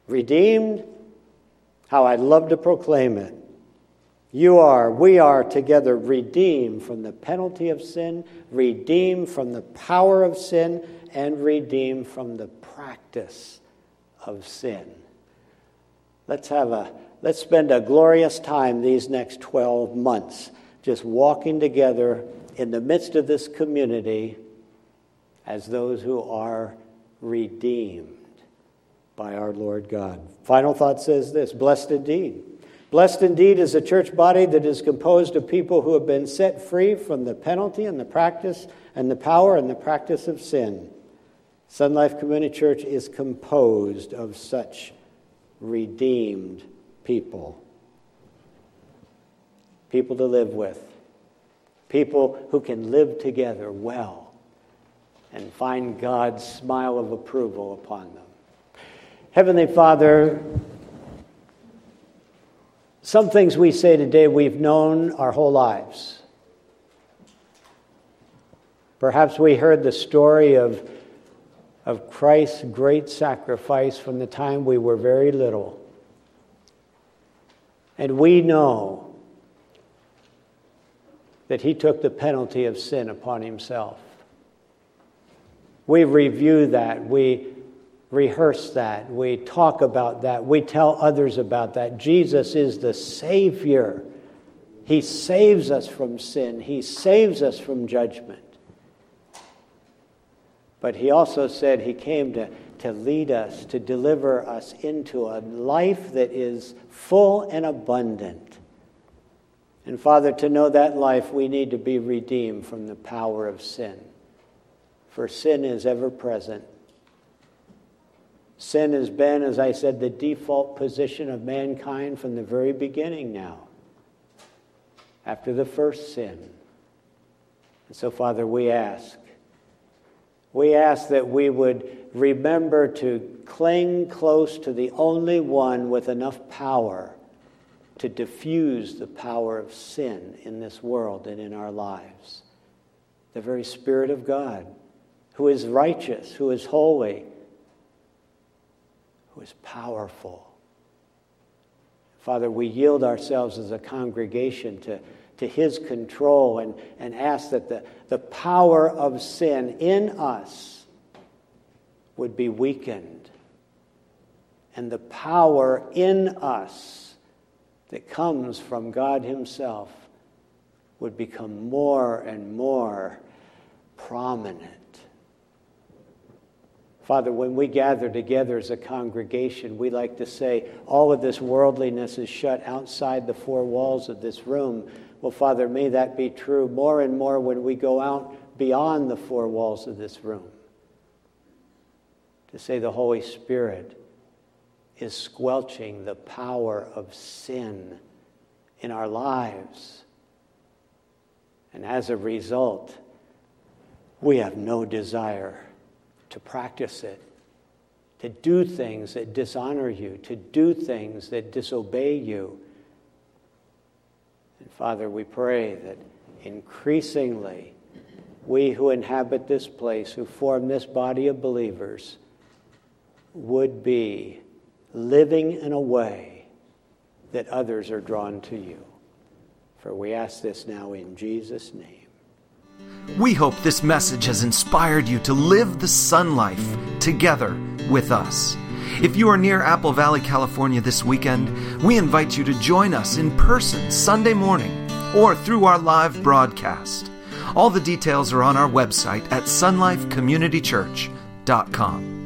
Redeemed, 0.08 0.84
how 1.88 2.06
I'd 2.06 2.20
love 2.20 2.50
to 2.50 2.58
proclaim 2.58 3.18
it. 3.18 3.34
You 4.32 4.60
are, 4.60 4.92
we 4.92 5.20
are 5.20 5.44
together 5.44 5.98
redeemed 5.98 6.84
from 6.84 7.02
the 7.02 7.14
penalty 7.14 7.70
of 7.70 7.82
sin, 7.82 8.26
redeemed 8.52 9.30
from 9.30 9.54
the 9.54 9.62
power 9.62 10.24
of 10.24 10.38
sin, 10.38 10.86
and 11.14 11.44
redeemed 11.44 12.08
from 12.08 12.38
the 12.38 12.48
practice 12.48 13.62
of 14.26 14.46
sin. 14.48 14.86
Let's 16.28 16.50
have 16.50 16.72
a 16.72 16.92
let's 17.22 17.40
spend 17.40 17.72
a 17.72 17.80
glorious 17.80 18.40
time 18.40 18.82
these 18.82 19.10
next 19.10 19.40
12 19.42 19.96
months 19.96 20.52
just 20.84 21.06
walking 21.06 21.60
together 21.60 22.26
in 22.58 22.72
the 22.72 22.82
midst 22.82 23.16
of 23.16 23.28
this 23.28 23.48
community 23.48 24.38
as 25.46 25.66
those 25.66 26.02
who 26.02 26.22
are 26.22 26.76
redeemed 27.22 28.14
by 29.16 29.36
our 29.36 29.54
Lord 29.54 29.90
God. 29.90 30.20
Final 30.44 30.74
thought 30.74 31.02
says 31.02 31.32
this 31.32 31.54
Blessed 31.54 31.92
indeed. 31.92 32.44
Blessed 32.90 33.22
indeed 33.22 33.60
is 33.60 33.76
a 33.76 33.82
church 33.82 34.16
body 34.16 34.46
that 34.46 34.66
is 34.66 34.82
composed 34.82 35.36
of 35.36 35.48
people 35.48 35.82
who 35.82 35.94
have 35.94 36.06
been 36.06 36.26
set 36.26 36.62
free 36.62 36.96
from 36.96 37.26
the 37.26 37.36
penalty 37.36 37.86
and 37.86 38.00
the 38.00 38.06
practice 38.06 38.68
and 38.96 39.12
the 39.12 39.16
power 39.16 39.58
and 39.58 39.70
the 39.70 39.76
practice 39.76 40.28
of 40.28 40.42
sin. 40.42 40.90
Sun 41.68 41.94
Life 41.94 42.18
Community 42.18 42.54
Church 42.58 42.84
is 42.84 43.10
composed 43.10 44.14
of 44.14 44.38
such 44.38 44.94
redeemed 45.60 46.64
people. 47.04 47.62
People 49.92 50.16
to 50.16 50.26
live 50.26 50.50
with. 50.50 50.82
People 51.90 52.48
who 52.52 52.62
can 52.62 52.90
live 52.92 53.20
together 53.20 53.70
well 53.70 54.34
and 55.34 55.52
find 55.54 56.00
God's 56.00 56.46
smile 56.46 56.98
of 56.98 57.12
approval 57.12 57.74
upon 57.74 58.14
them. 58.14 58.24
Heavenly 59.32 59.68
Father, 59.68 60.42
some 63.08 63.30
things 63.30 63.58
we 63.58 63.72
say 63.72 63.95
today 63.95 64.28
we've 64.28 64.60
known 64.60 65.14
our 65.14 65.32
whole 65.32 65.53
lives. 65.53 66.22
Perhaps 68.99 69.39
we 69.39 69.55
heard 69.55 69.82
the 69.82 69.93
story 69.93 70.55
of, 70.55 70.89
of 71.86 72.12
Christ's 72.12 72.66
great 72.66 73.08
sacrifice 73.08 73.97
from 73.97 74.20
the 74.20 74.28
time 74.28 74.66
we 74.66 74.78
were 74.78 74.97
very 74.97 75.32
little. 75.32 75.80
And 77.97 78.18
we 78.18 78.41
know 78.41 79.16
that 81.47 81.62
he 81.62 81.74
took 81.74 82.01
the 82.01 82.10
penalty 82.10 82.66
of 82.66 82.78
sin 82.78 83.10
upon 83.10 83.41
himself. 83.41 84.01
We 85.86 86.03
review 86.03 86.68
that. 86.68 87.05
We 87.08 87.53
rehearse 88.10 88.72
that. 88.72 89.12
We 89.12 89.38
talk 89.38 89.82
about 89.82 90.22
that. 90.22 90.45
We 90.45 90.62
tell 90.62 90.97
others 91.01 91.38
about 91.38 91.74
that. 91.76 91.97
Jesus 91.97 92.55
is 92.55 92.80
the 92.80 92.93
Savior. 92.93 94.03
He 94.86 95.01
saves 95.01 95.72
us 95.72 95.88
from 95.88 96.20
sin, 96.20 96.62
He 96.62 96.82
saves 96.82 97.41
us 97.41 97.60
from 97.60 97.88
judgment. 97.88 98.43
But 100.80 100.95
He 100.95 101.12
also 101.12 101.47
said 101.47 101.82
He 101.82 101.93
came 101.93 102.34
to, 102.34 102.49
to 102.80 102.91
lead 102.91 103.32
us, 103.32 103.66
to 103.66 103.80
deliver 103.80 104.47
us 104.47 104.74
into 104.74 105.28
a 105.28 105.39
life 105.39 106.14
that 106.14 106.32
is 106.32 106.76
full 106.89 107.43
and 107.49 107.66
abundant. 107.66 108.58
And 109.86 109.99
Father, 109.99 110.32
to 110.34 110.49
know 110.49 110.70
that 110.70 110.97
life, 110.97 111.32
we 111.32 111.47
need 111.47 111.72
to 111.72 111.78
be 111.78 111.97
redeemed 111.97 112.66
from 112.66 112.88
the 112.88 112.95
power 112.95 113.47
of 113.47 113.62
sin 113.62 113.99
for 115.18 115.28
sin 115.28 115.66
is 115.66 115.88
ever 115.88 116.12
present. 116.12 116.64
Sin 118.58 118.93
has 118.93 119.10
been, 119.10 119.43
as 119.43 119.60
I 119.60 119.72
said, 119.72 119.99
the 119.99 120.10
default 120.10 120.78
position 120.78 121.30
of 121.30 121.43
mankind 121.43 122.20
from 122.20 122.36
the 122.36 122.43
very 122.43 122.74
beginning 122.74 123.32
now, 123.32 123.68
after 125.26 125.53
the 125.53 125.66
first 125.66 126.14
sin. 126.14 126.49
And 127.88 127.95
so, 127.95 128.10
Father, 128.10 128.47
we 128.47 128.72
ask. 128.72 129.18
We 130.53 130.74
ask 130.74 131.10
that 131.10 131.28
we 131.28 131.49
would 131.49 132.10
remember 132.14 132.88
to 132.88 133.41
cling 133.45 134.10
close 134.10 134.58
to 134.60 134.74
the 134.74 134.91
only 134.91 135.39
one 135.39 135.89
with 135.89 136.10
enough 136.10 136.49
power 136.49 137.14
to 137.99 138.10
diffuse 138.10 138.95
the 138.95 139.08
power 139.08 139.58
of 139.60 139.74
sin 139.74 140.38
in 140.43 140.60
this 140.60 140.82
world 140.82 141.28
and 141.28 141.39
in 141.39 141.53
our 141.53 141.72
lives. 141.72 142.41
The 143.34 143.41
very 143.41 143.64
Spirit 143.64 144.10
of 144.10 144.26
God 144.26 144.66
who 145.34 145.47
is 145.47 145.68
righteous, 145.68 146.32
who 146.34 146.49
is 146.49 146.66
holy, 146.66 147.24
is 149.42 149.54
powerful. 149.64 150.48
Father, 152.22 152.52
we 152.52 152.68
yield 152.68 153.04
ourselves 153.04 153.58
as 153.58 153.72
a 153.72 153.80
congregation 153.80 154.80
to, 154.82 155.00
to 155.38 155.48
His 155.48 155.80
control 155.80 156.60
and, 156.60 156.74
and 157.00 157.16
ask 157.16 157.52
that 157.52 157.70
the, 157.70 157.84
the 158.10 158.20
power 158.20 158.90
of 158.90 159.22
sin 159.22 159.78
in 159.80 160.10
us 160.12 160.86
would 162.18 162.36
be 162.36 162.50
weakened 162.50 163.30
and 164.78 164.92
the 164.92 165.00
power 165.00 165.82
in 165.94 166.30
us 166.38 167.16
that 167.90 168.10
comes 168.10 168.60
from 168.60 168.92
God 168.92 169.24
Himself 169.24 169.92
would 171.00 171.18
become 171.18 171.70
more 171.70 172.20
and 172.20 172.56
more 172.56 173.20
prominent. 173.98 174.77
Father, 177.08 177.32
when 177.32 177.55
we 177.55 177.68
gather 177.68 178.10
together 178.10 178.58
as 178.58 178.70
a 178.70 178.76
congregation, 178.76 179.78
we 179.78 179.89
like 179.89 180.18
to 180.18 180.26
say 180.26 180.70
all 180.86 181.14
of 181.14 181.22
this 181.22 181.39
worldliness 181.39 182.18
is 182.18 182.28
shut 182.28 182.62
outside 182.66 183.26
the 183.26 183.34
four 183.34 183.64
walls 183.64 184.10
of 184.10 184.22
this 184.22 184.45
room. 184.45 184.91
Well, 185.22 185.32
Father, 185.32 185.70
may 185.70 185.88
that 185.88 186.18
be 186.18 186.30
true 186.30 186.68
more 186.68 186.99
and 186.99 187.18
more 187.18 187.39
when 187.39 187.64
we 187.64 187.76
go 187.76 188.01
out 188.01 188.58
beyond 188.58 189.10
the 189.10 189.16
four 189.16 189.47
walls 189.47 189.88
of 189.88 189.97
this 189.97 190.22
room. 190.22 190.49
To 192.51 192.60
say 192.60 192.78
the 192.80 192.91
Holy 192.91 193.22
Spirit 193.22 193.97
is 194.97 195.16
squelching 195.16 196.03
the 196.03 196.16
power 196.16 196.89
of 196.93 197.14
sin 197.14 197.99
in 198.82 198.91
our 198.91 199.08
lives. 199.08 200.03
And 201.72 201.86
as 201.86 202.10
a 202.10 202.18
result, 202.18 202.93
we 204.20 204.39
have 204.39 204.58
no 204.58 204.84
desire 204.84 205.66
to 206.30 206.40
practice 206.40 207.04
it, 207.04 207.22
to 208.20 208.30
do 208.30 208.66
things 208.66 209.14
that 209.14 209.34
dishonor 209.34 209.90
you, 209.90 210.20
to 210.24 210.36
do 210.36 210.74
things 210.74 211.30
that 211.30 211.52
disobey 211.52 212.18
you. 212.18 212.60
And 214.60 214.72
Father, 214.72 215.10
we 215.10 215.24
pray 215.24 215.76
that 215.76 215.98
increasingly 216.44 217.74
we 218.46 218.72
who 218.72 218.90
inhabit 218.90 219.48
this 219.48 219.68
place, 219.68 220.12
who 220.12 220.26
form 220.26 220.68
this 220.68 220.86
body 220.86 221.28
of 221.28 221.42
believers, 221.42 222.18
would 223.34 223.84
be 223.84 224.40
living 224.94 225.52
in 225.52 225.74
a 225.74 225.80
way 225.80 226.46
that 227.34 227.48
others 227.50 227.92
are 227.92 228.02
drawn 228.02 228.42
to 228.42 228.56
you. 228.56 228.84
For 229.80 229.94
we 229.94 230.14
ask 230.14 230.42
this 230.42 230.66
now 230.66 230.94
in 230.94 231.16
Jesus' 231.16 231.74
name. 231.74 232.07
We 233.18 233.34
hope 233.34 233.56
this 233.58 233.84
message 233.84 234.26
has 234.26 234.44
inspired 234.44 235.08
you 235.08 235.20
to 235.20 235.34
live 235.34 235.80
the 235.80 235.88
sun 235.88 236.36
life 236.36 236.78
together 237.00 237.56
with 237.90 238.12
us. 238.12 238.58
If 239.02 239.16
you 239.16 239.30
are 239.30 239.38
near 239.38 239.62
Apple 239.62 239.94
Valley, 239.94 240.22
California 240.22 240.82
this 240.82 241.04
weekend, 241.04 241.84
we 241.84 241.98
invite 241.98 242.38
you 242.38 242.44
to 242.44 242.60
join 242.60 242.94
us 242.94 243.18
in 243.18 243.36
person 243.38 243.90
Sunday 243.92 244.34
morning 244.34 244.92
or 245.16 245.36
through 245.36 245.66
our 245.66 245.80
live 245.80 246.24
broadcast. 246.24 247.12
All 247.56 247.70
the 247.70 247.80
details 247.80 248.34
are 248.34 248.44
on 248.44 248.58
our 248.58 248.70
website 248.70 249.24
at 249.32 249.44
sunlifecommunitychurch.com. 249.44 252.16